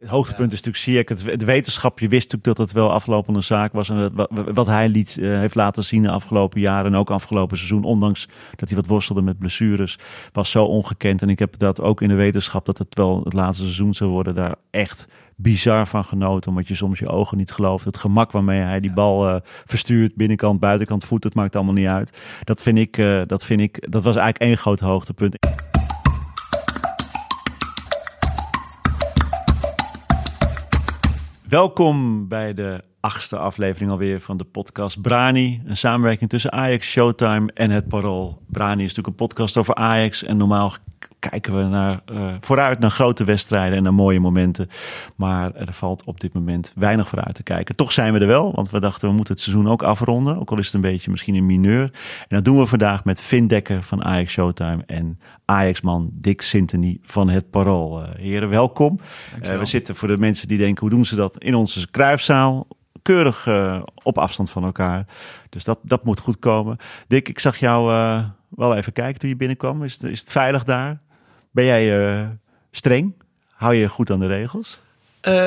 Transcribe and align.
Het 0.00 0.08
hoogtepunt 0.08 0.52
is 0.52 0.62
natuurlijk 0.62 0.84
Ziyech. 0.84 1.08
Het, 1.08 1.32
het 1.32 1.44
wetenschap, 1.44 1.98
je 1.98 2.08
wist 2.08 2.32
natuurlijk 2.32 2.56
dat 2.56 2.66
het 2.66 2.72
wel 2.76 2.92
aflopende 2.92 3.40
zaak 3.40 3.72
was. 3.72 3.88
En 3.88 3.96
dat, 3.96 4.12
wat, 4.30 4.50
wat 4.54 4.66
hij 4.66 4.88
liet, 4.88 5.16
uh, 5.16 5.38
heeft 5.38 5.54
laten 5.54 5.84
zien 5.84 6.02
de 6.02 6.10
afgelopen 6.10 6.60
jaren 6.60 6.92
en 6.92 6.98
ook 6.98 7.10
afgelopen 7.10 7.56
seizoen, 7.56 7.84
ondanks 7.84 8.28
dat 8.56 8.68
hij 8.68 8.78
wat 8.78 8.86
worstelde 8.86 9.22
met 9.22 9.38
blessures, 9.38 9.98
was 10.32 10.50
zo 10.50 10.64
ongekend. 10.64 11.22
En 11.22 11.28
ik 11.28 11.38
heb 11.38 11.58
dat 11.58 11.80
ook 11.80 12.02
in 12.02 12.08
de 12.08 12.14
wetenschap, 12.14 12.66
dat 12.66 12.78
het 12.78 12.94
wel 12.94 13.20
het 13.24 13.32
laatste 13.32 13.62
seizoen 13.62 13.94
zou 13.94 14.10
worden, 14.10 14.34
daar 14.34 14.54
echt 14.70 15.08
bizar 15.36 15.86
van 15.86 16.04
genoten. 16.04 16.50
Omdat 16.50 16.68
je 16.68 16.74
soms 16.74 16.98
je 16.98 17.08
ogen 17.08 17.36
niet 17.36 17.50
gelooft. 17.52 17.84
Het 17.84 17.96
gemak 17.96 18.32
waarmee 18.32 18.60
hij 18.60 18.80
die 18.80 18.92
bal 18.92 19.28
uh, 19.28 19.36
verstuurt, 19.42 20.14
binnenkant, 20.14 20.60
buitenkant 20.60 21.04
voet, 21.04 21.24
het 21.24 21.34
maakt 21.34 21.56
allemaal 21.56 21.74
niet 21.74 21.86
uit. 21.86 22.18
Dat 22.44 22.62
vind 22.62 22.78
ik, 22.78 22.96
uh, 22.96 23.22
dat 23.26 23.44
vind 23.44 23.60
ik, 23.60 23.90
dat 23.90 24.04
was 24.04 24.16
eigenlijk 24.16 24.44
één 24.44 24.58
groot 24.58 24.80
hoogtepunt. 24.80 25.36
Welkom 31.50 32.28
bij 32.28 32.54
de 32.54 32.84
achtste 33.00 33.36
aflevering 33.36 33.90
alweer 33.90 34.20
van 34.20 34.36
de 34.36 34.44
podcast 34.44 35.00
Brani. 35.00 35.62
Een 35.64 35.76
samenwerking 35.76 36.30
tussen 36.30 36.52
Ajax, 36.52 36.86
Showtime 36.86 37.52
en 37.54 37.70
Het 37.70 37.88
Parool. 37.88 38.42
Brani 38.46 38.84
is 38.84 38.88
natuurlijk 38.88 39.06
een 39.06 39.26
podcast 39.26 39.56
over 39.56 39.74
Ajax. 39.74 40.22
En 40.22 40.36
normaal 40.36 40.72
kijken 41.20 41.56
we 41.56 41.62
naar, 41.62 42.00
uh, 42.12 42.34
vooruit 42.40 42.78
naar 42.78 42.90
grote 42.90 43.24
wedstrijden 43.24 43.76
en 43.76 43.82
naar 43.82 43.94
mooie 43.94 44.20
momenten. 44.20 44.68
Maar 45.16 45.54
er 45.54 45.72
valt 45.72 46.04
op 46.04 46.20
dit 46.20 46.32
moment 46.32 46.72
weinig 46.76 47.08
vooruit 47.08 47.34
te 47.34 47.42
kijken. 47.42 47.76
Toch 47.76 47.92
zijn 47.92 48.12
we 48.12 48.18
er 48.18 48.26
wel, 48.26 48.54
want 48.54 48.70
we 48.70 48.80
dachten 48.80 49.08
we 49.08 49.14
moeten 49.14 49.34
het 49.34 49.42
seizoen 49.42 49.68
ook 49.68 49.82
afronden. 49.82 50.38
Ook 50.38 50.50
al 50.50 50.58
is 50.58 50.64
het 50.64 50.74
een 50.74 50.80
beetje 50.80 51.10
misschien 51.10 51.34
een 51.34 51.46
mineur. 51.46 51.82
En 51.82 52.36
dat 52.36 52.44
doen 52.44 52.58
we 52.58 52.66
vandaag 52.66 53.04
met 53.04 53.20
Vin 53.20 53.46
Dekker 53.46 53.82
van 53.82 54.04
Ajax 54.04 54.32
Showtime 54.32 54.82
en 54.86 55.18
Ajax-man 55.44 56.10
Dick 56.12 56.42
Sintony 56.42 56.98
van 57.02 57.28
Het 57.28 57.50
Parool. 57.50 58.02
Uh, 58.02 58.08
heren, 58.16 58.48
welkom. 58.48 58.98
Uh, 59.42 59.58
we 59.58 59.64
zitten 59.64 59.96
voor 59.96 60.08
de 60.08 60.18
mensen 60.18 60.48
die 60.48 60.58
denken, 60.58 60.80
hoe 60.80 60.90
doen 60.90 61.06
ze 61.06 61.16
dat? 61.16 61.42
In 61.42 61.54
onze 61.54 61.90
kruifzaal 61.90 62.66
keurig 63.02 63.46
uh, 63.46 63.82
op 64.02 64.18
afstand 64.18 64.50
van 64.50 64.64
elkaar. 64.64 65.06
Dus 65.48 65.64
dat, 65.64 65.78
dat 65.82 66.04
moet 66.04 66.20
goed 66.20 66.38
komen. 66.38 66.76
Dick, 67.06 67.28
ik 67.28 67.38
zag 67.38 67.56
jou 67.56 67.92
uh, 67.92 68.24
wel 68.48 68.76
even 68.76 68.92
kijken 68.92 69.20
toen 69.20 69.28
je 69.28 69.36
binnenkwam. 69.36 69.84
Is 69.84 69.92
het, 69.92 70.02
is 70.02 70.20
het 70.20 70.30
veilig 70.30 70.64
daar? 70.64 71.00
Ben 71.50 71.64
jij 71.64 71.98
uh, 71.98 72.26
streng? 72.70 73.14
Hou 73.50 73.74
je 73.74 73.88
goed 73.88 74.10
aan 74.10 74.20
de 74.20 74.26
regels? 74.26 74.80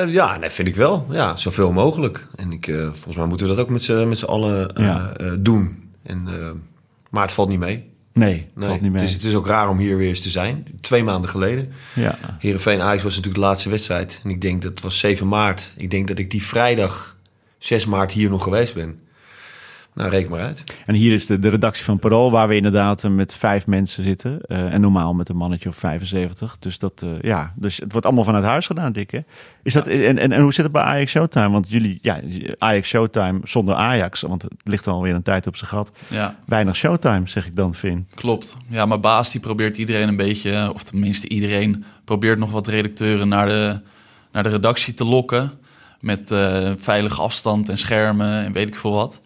ja, 0.08 0.38
dat 0.38 0.54
vind 0.54 0.68
ik 0.68 0.76
wel. 0.76 1.06
Ja, 1.10 1.36
zoveel 1.36 1.72
mogelijk. 1.72 2.28
En 2.36 2.52
ik, 2.52 2.66
volgens 2.66 3.16
mij 3.16 3.26
moeten 3.26 3.48
we 3.48 3.56
dat 3.56 3.66
ook 3.66 3.72
met 3.72 3.84
z'n 4.20 4.26
allen 4.26 4.72
ja. 4.76 5.14
doen. 5.40 5.92
En, 6.04 6.24
maar 7.10 7.24
het 7.24 7.32
valt 7.32 7.50
niet 7.50 7.60
mee. 7.60 7.92
Nee, 8.14 8.50
het 8.56 8.66
valt 8.66 8.82
niet 8.82 8.92
mee. 8.92 9.02
Het 9.02 9.10
is, 9.10 9.16
het 9.16 9.26
is 9.26 9.36
ook 9.36 9.48
raar 9.48 9.70
om 9.70 9.78
hier 9.78 9.98
weer 9.98 10.08
eens 10.08 10.22
te 10.22 10.30
zijn. 10.30 10.68
Twee 10.82 11.04
maanden 11.04 11.30
geleden. 11.30 11.74
Ja. 11.94 12.18
Heerenveen 12.40 12.82
Ajax 12.82 13.04
was 13.04 13.16
natuurlijk 13.16 13.44
de 13.44 13.48
laatste 13.48 13.70
wedstrijd. 13.70 14.20
En 14.24 14.30
ik 14.30 14.42
denk 14.42 14.62
dat 14.62 14.72
het 14.72 14.82
was 14.82 15.00
7 15.00 15.28
maart. 15.28 15.72
Ik 15.78 15.92
denk 15.92 16.08
dat 16.08 16.20
ik 16.20 16.30
die 16.30 16.44
vrijdag 16.44 17.18
6 17.58 17.86
maart 17.86 18.12
hier 18.12 18.30
nog 18.30 18.44
geweest 18.44 18.74
ben. 18.74 19.00
Nou, 19.94 20.10
reken 20.10 20.32
maar 20.32 20.40
uit. 20.40 20.64
En 20.86 20.94
hier 20.94 21.12
is 21.12 21.26
de, 21.26 21.40
de 21.40 21.50
redactie 21.50 21.84
van 21.84 22.00
Parool, 22.00 22.32
waar 22.32 22.48
we 22.48 22.56
inderdaad 22.56 23.04
met 23.04 23.36
vijf 23.36 23.68
mensen 23.68 24.04
zitten. 24.04 24.40
Uh, 24.48 24.74
en 24.74 24.82
normaal 24.82 25.14
met 25.14 25.30
een 25.30 25.36
mannetje 25.36 25.70
of 25.70 25.76
75. 25.76 26.58
Dus, 26.60 26.80
dat, 26.80 27.02
uh, 27.06 27.12
ja, 27.22 27.54
dus 27.56 27.78
het 27.78 27.92
wordt 27.92 28.06
allemaal 28.06 28.24
vanuit 28.24 28.44
huis 28.44 28.66
gedaan, 28.66 28.92
Dick. 28.92 29.12
Hè? 29.12 29.20
Is 29.64 29.74
dat, 29.74 29.88
en, 29.88 30.18
en, 30.18 30.32
en 30.32 30.42
hoe 30.42 30.54
zit 30.54 30.64
het 30.64 30.74
bij 30.74 30.82
Ajax 30.82 31.12
Showtime? 31.12 31.50
Want 31.50 31.70
jullie, 31.70 32.00
ja, 32.02 32.20
Ajax 32.58 32.88
Showtime 32.88 33.40
zonder 33.44 33.76
Ajax, 33.76 34.22
want 34.22 34.42
het 34.42 34.54
ligt 34.64 34.88
alweer 34.88 35.14
een 35.14 35.22
tijd 35.22 35.48
op 35.48 35.56
zijn 35.56 35.70
gat. 35.70 35.92
Ja. 36.08 36.36
Weinig 36.46 36.76
Showtime, 36.76 37.28
zeg 37.28 37.46
ik 37.46 37.56
dan, 37.56 37.74
Vin. 37.76 38.08
Klopt. 38.16 38.56
Ja, 38.68 38.86
maar 38.86 39.00
baas 39.00 39.32
die 39.32 39.42
probeert 39.42 39.78
iedereen 39.78 40.08
een 40.08 40.16
beetje, 40.16 40.72
of 40.74 40.84
tenminste 40.84 41.28
iedereen, 41.28 41.86
probeert 42.04 42.40
nog 42.40 42.52
wat 42.52 42.68
redacteuren 42.68 43.28
naar 43.28 43.48
de, 43.48 43.80
naar 44.32 44.44
de 44.44 44.50
redactie 44.50 44.94
te 44.94 45.06
lokken 45.06 45.52
met 46.00 46.32
uh, 46.32 46.72
veilige 46.76 47.22
afstand 47.22 47.70
en 47.70 47.78
schermen 47.78 48.44
en 48.46 48.52
weet 48.52 48.68
ik 48.68 48.76
veel 48.76 48.92
wat. 48.92 49.22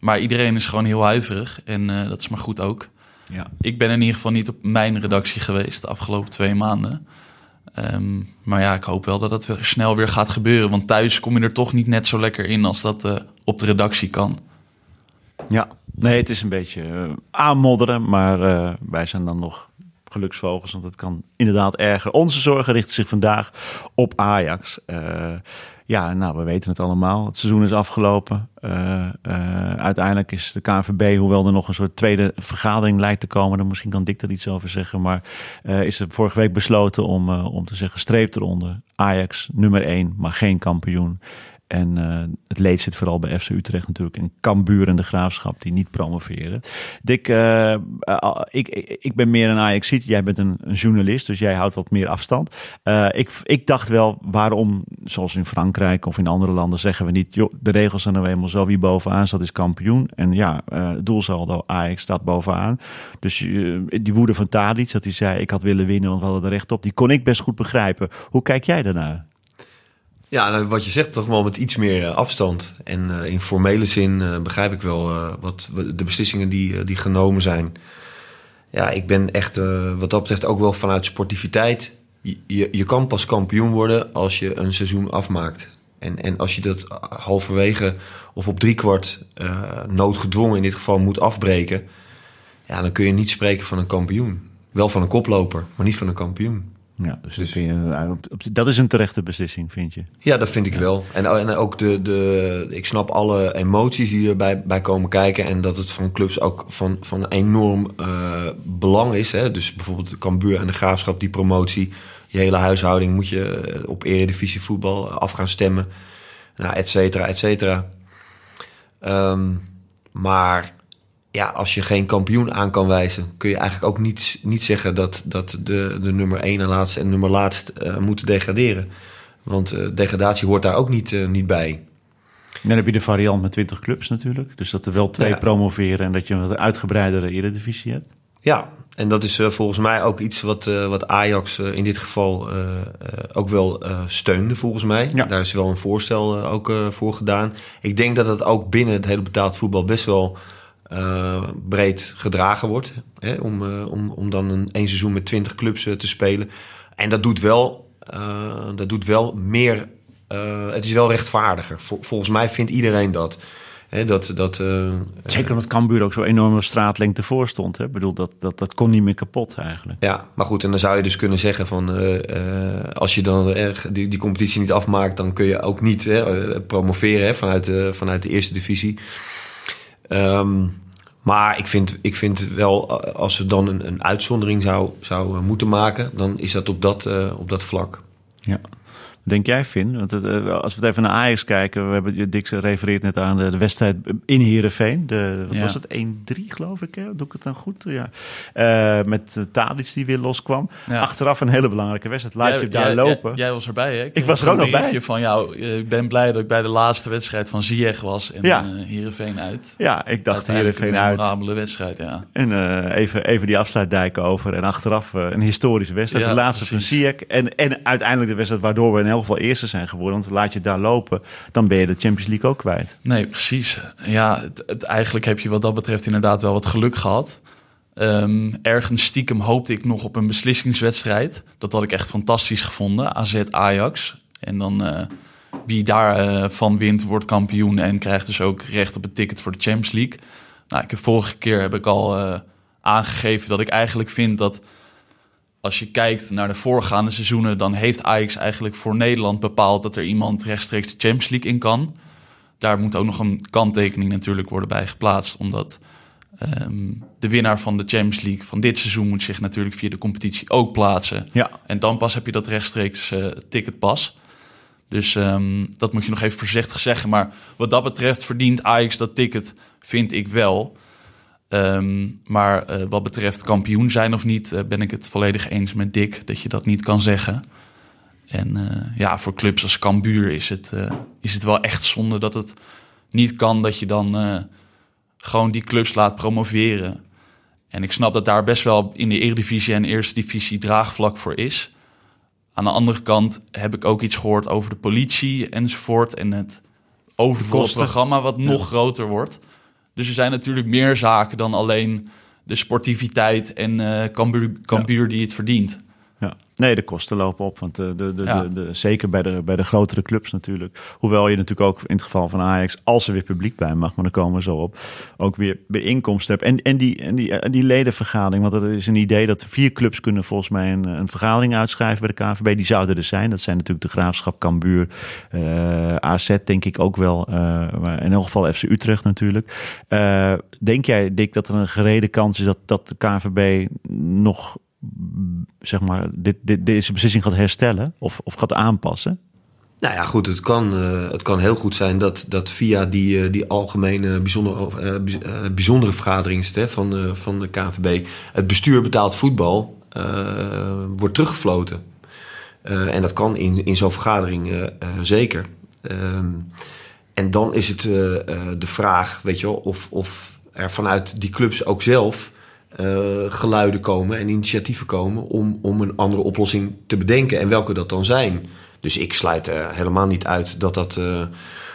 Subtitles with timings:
[0.00, 2.88] Maar iedereen is gewoon heel huiverig en uh, dat is maar goed ook.
[3.28, 3.50] Ja.
[3.60, 7.06] Ik ben in ieder geval niet op mijn redactie geweest de afgelopen twee maanden.
[7.78, 10.70] Um, maar ja, ik hoop wel dat het snel weer gaat gebeuren.
[10.70, 13.58] Want thuis kom je er toch niet net zo lekker in als dat uh, op
[13.58, 14.38] de redactie kan.
[15.48, 18.08] Ja, nee, het is een beetje aanmodderen.
[18.08, 18.38] Maar
[18.80, 19.70] wij zijn dan nog
[20.04, 22.10] geluksvogels, want het kan inderdaad erger.
[22.10, 23.52] Onze zorgen richten zich vandaag
[23.94, 24.78] op Ajax.
[25.90, 27.26] Ja, nou, we weten het allemaal.
[27.26, 28.48] Het seizoen is afgelopen.
[28.60, 33.26] Uh, uh, uiteindelijk is de KNVB, hoewel er nog een soort tweede vergadering lijkt te
[33.26, 35.22] komen, dan misschien kan Dick er iets over zeggen, maar
[35.62, 38.80] uh, is er vorige week besloten om, om te zeggen streep eronder.
[38.94, 41.20] Ajax nummer 1, maar geen kampioen.
[41.70, 44.16] En uh, het leed zit vooral bij FC Utrecht natuurlijk.
[44.16, 46.60] En Cambuur en de Graafschap die niet promoveren.
[47.02, 47.74] Dick, uh,
[48.08, 48.68] uh, ik,
[49.00, 52.56] ik ben meer een ajax Jij bent een, journalist, dus jij houdt wat meer afstand.
[53.10, 57.34] ik, ik dacht wel, waarom, zoals in Frankrijk of in andere landen, zeggen we niet...
[57.60, 60.08] de regels zijn nou eenmaal zo, wie bovenaan staat is kampioen.
[60.14, 60.62] En ja,
[61.02, 62.78] doelsaldo Ajax staat bovenaan.
[63.18, 63.38] Dus
[64.02, 66.56] die woede van Tadic, dat hij zei, ik had willen winnen, want we hadden er
[66.56, 66.82] recht op.
[66.82, 68.08] Die kon ik best goed begrijpen.
[68.30, 69.28] Hoe kijk jij daarnaar?
[70.30, 72.74] Ja, nou, wat je zegt, toch wel met iets meer uh, afstand.
[72.84, 77.42] En uh, in formele zin uh, begrijp ik wel wat de beslissingen die, die genomen
[77.42, 77.72] zijn.
[78.70, 79.56] Ja, ik ben echt
[79.96, 81.96] wat dat betreft ook wel vanuit sportiviteit.
[82.46, 85.70] Je, je kan pas kampioen worden als je een seizoen afmaakt.
[85.98, 87.94] En, en als je dat halverwege
[88.34, 89.24] of op driekwart
[89.88, 91.82] noodgedwongen in dit geval moet afbreken...
[92.66, 94.50] Ja, dan kun je niet spreken van een kampioen.
[94.70, 96.72] Wel van een koploper, maar niet van een kampioen.
[97.02, 98.16] Ja, dus, dus je,
[98.52, 100.04] dat is een terechte beslissing, vind je?
[100.18, 100.80] Ja, dat vind ik ja.
[100.80, 101.04] wel.
[101.12, 105.44] En, en ook de, de, ik snap alle emoties die erbij bij komen kijken.
[105.44, 108.06] En dat het van clubs ook van, van enorm uh,
[108.64, 109.32] belang is.
[109.32, 109.50] Hè?
[109.50, 111.92] Dus bijvoorbeeld Cambuur en de Graafschap, die promotie.
[112.26, 115.88] Je hele huishouding moet je op eredivisie voetbal af gaan stemmen.
[116.56, 117.88] Nou, et cetera, et cetera.
[119.00, 119.68] Um,
[120.12, 120.74] maar
[121.30, 124.94] ja, als je geen kampioen aan kan wijzen, kun je eigenlijk ook niet, niet zeggen
[124.94, 128.88] dat, dat de, de nummer 1 en laatste en nummer laatst uh, moeten degraderen.
[129.42, 131.82] Want uh, degradatie hoort daar ook niet, uh, niet bij.
[132.62, 134.56] Dan heb je de variant met 20 clubs natuurlijk.
[134.56, 135.36] Dus dat er wel twee ja.
[135.36, 138.14] promoveren en dat je een uitgebreidere eredivisie hebt.
[138.40, 142.50] Ja, en dat is volgens mij ook iets wat, wat Ajax in dit geval
[143.32, 145.10] ook wel steunde, volgens mij.
[145.14, 145.24] Ja.
[145.24, 147.52] Daar is wel een voorstel ook voor gedaan.
[147.80, 150.38] Ik denk dat het ook binnen het hele betaald voetbal best wel
[150.92, 152.92] uh, breed gedragen wordt.
[153.18, 156.50] Hè, om, uh, om, om dan een één seizoen met 20 clubs uh, te spelen.
[156.96, 157.90] En dat doet wel,
[158.74, 159.88] dat doet wel meer.
[160.70, 161.80] het is wel rechtvaardiger.
[161.80, 163.38] Vol, volgens mij vindt iedereen dat.
[163.88, 164.56] Hè, dat, dat,
[165.24, 167.76] Zeker omdat Cambuur ook zo enorme straatlengte voor stond.
[167.76, 167.84] Hè?
[167.84, 169.98] Ik bedoel, dat, dat, dat kon niet meer kapot eigenlijk.
[170.04, 171.88] Ja, maar goed, en dan zou je dus kunnen zeggen van...
[172.92, 173.54] als je dan
[173.90, 175.16] die, die competitie niet afmaakt...
[175.16, 176.22] dan kun je ook niet
[176.66, 178.98] promoveren hè, vanuit, vanuit de eerste divisie.
[180.12, 180.78] Um,
[181.22, 185.68] maar ik vind, ik vind wel, als ze dan een, een uitzondering zou, zou moeten
[185.68, 186.10] maken...
[186.14, 188.02] dan is dat op dat, op dat vlak.
[188.40, 188.60] Ja
[189.22, 189.96] denk jij, Finn?
[189.96, 193.16] Want het, eh, als we het even naar Ajax kijken, we hebben Dick refereert net
[193.16, 195.06] aan de, de wedstrijd in Heerenveen.
[195.06, 195.86] De, wat was het?
[195.94, 197.02] 1-3 geloof ik, hè?
[197.16, 197.84] Doe ik het dan goed?
[197.88, 198.10] Ja.
[199.00, 200.70] Uh, met Tadic die weer loskwam.
[200.88, 202.34] Achteraf een hele belangrijke wedstrijd.
[202.34, 203.34] Laat je daar lopen.
[203.34, 204.08] Jij, was erbij, hè?
[204.12, 205.00] Ik, was er ook nog bij.
[205.00, 205.56] van jou.
[205.56, 208.64] Ik ben blij dat ik bij de laatste wedstrijd van Ziyech was en ja.
[208.64, 209.74] Uh, Heerenveen uit.
[209.78, 211.10] Ja, ik dacht Heerenveen uit.
[211.10, 212.24] Een memorabele wedstrijd, ja.
[212.32, 214.54] En uh, even, even die afsluitdijk over.
[214.54, 216.24] En achteraf een historische wedstrijd.
[216.24, 216.88] de laatste precies.
[216.88, 217.14] van Ziyech.
[217.14, 220.20] En, en uiteindelijk de wedstrijd waardoor we elk geval eerste zijn geworden.
[220.20, 221.22] Want laat je daar lopen,
[221.52, 222.96] dan ben je de Champions League ook kwijt.
[223.02, 223.80] Nee, precies.
[224.04, 227.40] Ja, het, eigenlijk heb je wat dat betreft inderdaad wel wat geluk gehad.
[227.94, 231.42] Um, ergens stiekem hoopte ik nog op een beslissingswedstrijd.
[231.58, 233.14] Dat had ik echt fantastisch gevonden.
[233.14, 234.18] AZ Ajax.
[234.40, 235.00] En dan uh,
[235.66, 239.40] wie daarvan uh, van wint, wordt kampioen en krijgt dus ook recht op een ticket
[239.40, 240.18] voor de Champions League.
[240.68, 242.38] Nou, ik heb vorige keer heb ik al uh,
[242.80, 244.60] aangegeven dat ik eigenlijk vind dat
[245.60, 249.96] als je kijkt naar de voorgaande seizoenen, dan heeft Ajax eigenlijk voor Nederland bepaald dat
[249.96, 251.96] er iemand rechtstreeks de Champions League in kan.
[252.58, 255.78] Daar moet ook nog een kanttekening natuurlijk worden bij geplaatst, omdat
[256.62, 259.98] um, de winnaar van de Champions League van dit seizoen moet zich natuurlijk via de
[259.98, 261.28] competitie ook plaatsen.
[261.32, 261.50] Ja.
[261.66, 264.18] En dan pas heb je dat rechtstreeks uh, ticketpas.
[264.88, 267.08] Dus um, dat moet je nog even voorzichtig zeggen.
[267.08, 270.76] Maar wat dat betreft verdient Ajax dat ticket, vind ik wel.
[271.52, 275.72] Um, maar uh, wat betreft kampioen zijn of niet, uh, ben ik het volledig eens
[275.72, 277.42] met Dick dat je dat niet kan zeggen.
[278.26, 280.72] En uh, ja, voor clubs als Cambuur is het,
[281.20, 282.52] is het wel echt zonde dat het
[283.10, 284.46] niet kan dat je dan
[285.16, 287.04] gewoon die clubs laat promoveren.
[287.68, 291.36] En ik snap dat daar best wel in de Eredivisie en Eerste Divisie draagvlak voor
[291.36, 291.72] is.
[292.54, 296.60] Aan de andere kant heb ik ook iets gehoord over de politie enzovoort en het
[297.16, 299.38] overvolle programma wat nog groter wordt.
[300.00, 302.08] Dus er zijn natuurlijk meer zaken dan alleen
[302.44, 304.04] de sportiviteit en uh,
[304.64, 305.78] Cambuur, die het verdient.
[306.20, 306.32] Ja.
[306.56, 307.58] Nee, de kosten lopen op.
[307.58, 310.96] Want de, de, de, de, zeker bij de, bij de grotere clubs natuurlijk.
[310.98, 313.94] Hoewel je natuurlijk ook in het geval van Ajax, als er weer publiek bij mag,
[313.94, 314.78] maar dan komen we zo op,
[315.16, 316.46] ook weer, weer inkomsten hebt.
[316.46, 319.72] En, en, die, en, die, en die ledenvergadering, want er is een idee dat vier
[319.72, 322.56] clubs kunnen volgens mij een, een vergadering uitschrijven bij de KNVB.
[322.56, 323.30] Die zouden er zijn.
[323.30, 324.88] Dat zijn natuurlijk de Graafschap, Cambuur,
[325.34, 327.26] uh, AZ denk ik ook wel.
[327.28, 327.34] Uh,
[327.80, 329.82] maar in elk geval FC Utrecht natuurlijk.
[329.88, 334.56] Uh, denk jij, Dick, dat er een gereden kans is dat, dat de KNVB nog
[335.60, 339.20] zeg maar, dit, dit, deze beslissing gaat herstellen of, of gaat aanpassen?
[339.80, 343.18] Nou ja, goed, het kan, uh, het kan heel goed zijn dat, dat via die,
[343.18, 349.78] uh, die algemene bijzondere, uh, bijzondere vergadering van, van de KNVB het bestuur betaald voetbal
[350.96, 351.82] wordt teruggefloten.
[352.62, 354.70] en dat kan in, in zo'n vergadering
[355.02, 355.46] zeker.
[355.82, 356.26] Ehm,
[357.14, 357.80] en dan is het
[358.58, 362.32] de vraag, weet je wel, of, of er vanuit die clubs ook zelf
[363.28, 367.88] geluiden komen en initiatieven komen om, om een andere oplossing te bedenken en welke dat
[367.88, 368.46] dan zijn.
[368.80, 371.22] Dus ik sluit helemaal niet uit dat dat, uh,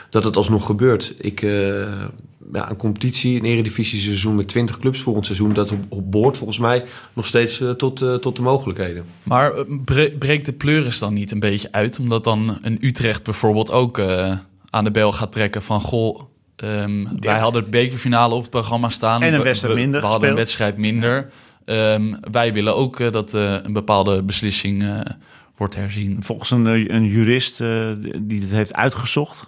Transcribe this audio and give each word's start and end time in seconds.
dat 0.10 0.24
het 0.24 0.36
alsnog 0.36 0.66
gebeurt. 0.66 1.16
Ik, 1.18 1.42
uh, 1.42 1.52
ja, 2.54 2.70
een 2.70 2.76
competitie, 2.76 3.40
een 3.40 3.46
eredivisie 3.46 4.00
seizoen 4.00 4.36
met 4.36 4.48
20 4.48 4.80
clubs 4.80 5.02
volgend 5.02 5.26
seizoen, 5.26 5.54
dat 5.54 5.72
op, 5.72 5.86
op 5.90 6.12
boord 6.12 6.38
volgens 6.38 6.60
mij 6.60 6.86
nog 7.14 7.26
steeds 7.26 7.62
tot, 7.78 8.22
tot 8.22 8.36
de 8.36 8.42
mogelijkheden. 8.42 9.06
Maar 9.24 9.54
breekt 10.20 10.46
de 10.46 10.54
pleuris 10.54 11.00
dan 11.00 11.14
niet 11.14 11.32
een 11.32 11.40
beetje 11.40 11.72
uit, 11.72 12.00
omdat 12.00 12.24
dan 12.24 12.58
een 12.62 12.78
Utrecht 12.82 13.24
bijvoorbeeld 13.24 13.72
ook 13.72 14.00
aan 14.70 14.84
de 14.84 14.92
bel 14.92 15.14
gaat 15.14 15.32
trekken 15.32 15.62
van 15.62 15.82
goh 15.82 16.20
Um, 16.64 17.10
wij 17.20 17.40
hadden 17.40 17.62
het 17.62 17.72
bekerfinale 17.72 18.34
op 18.34 18.42
het 18.42 18.50
programma 18.50 18.90
staan. 18.90 19.22
En 19.22 19.34
een 19.34 19.42
wedstrijd 19.42 19.76
minder. 19.76 20.02
We, 20.02 20.08
hadden 20.08 20.30
een 20.30 20.36
wedstrijd 20.36 20.78
minder. 20.78 21.30
Um, 21.66 22.18
wij 22.32 22.54
willen 22.54 22.76
ook 22.76 23.00
uh, 23.00 23.12
dat 23.12 23.34
uh, 23.34 23.56
een 23.64 23.74
bepaalde 23.74 24.24
beslissing 24.24 24.84
uh, 24.84 25.00
wordt 25.56 25.76
herzien. 25.76 26.24
Volgens 26.24 26.52
een, 26.52 26.66
een 26.66 27.06
jurist 27.06 27.58
die 28.22 28.42
het 28.42 28.52
heeft 28.52 28.74
uitgezocht, 28.74 29.46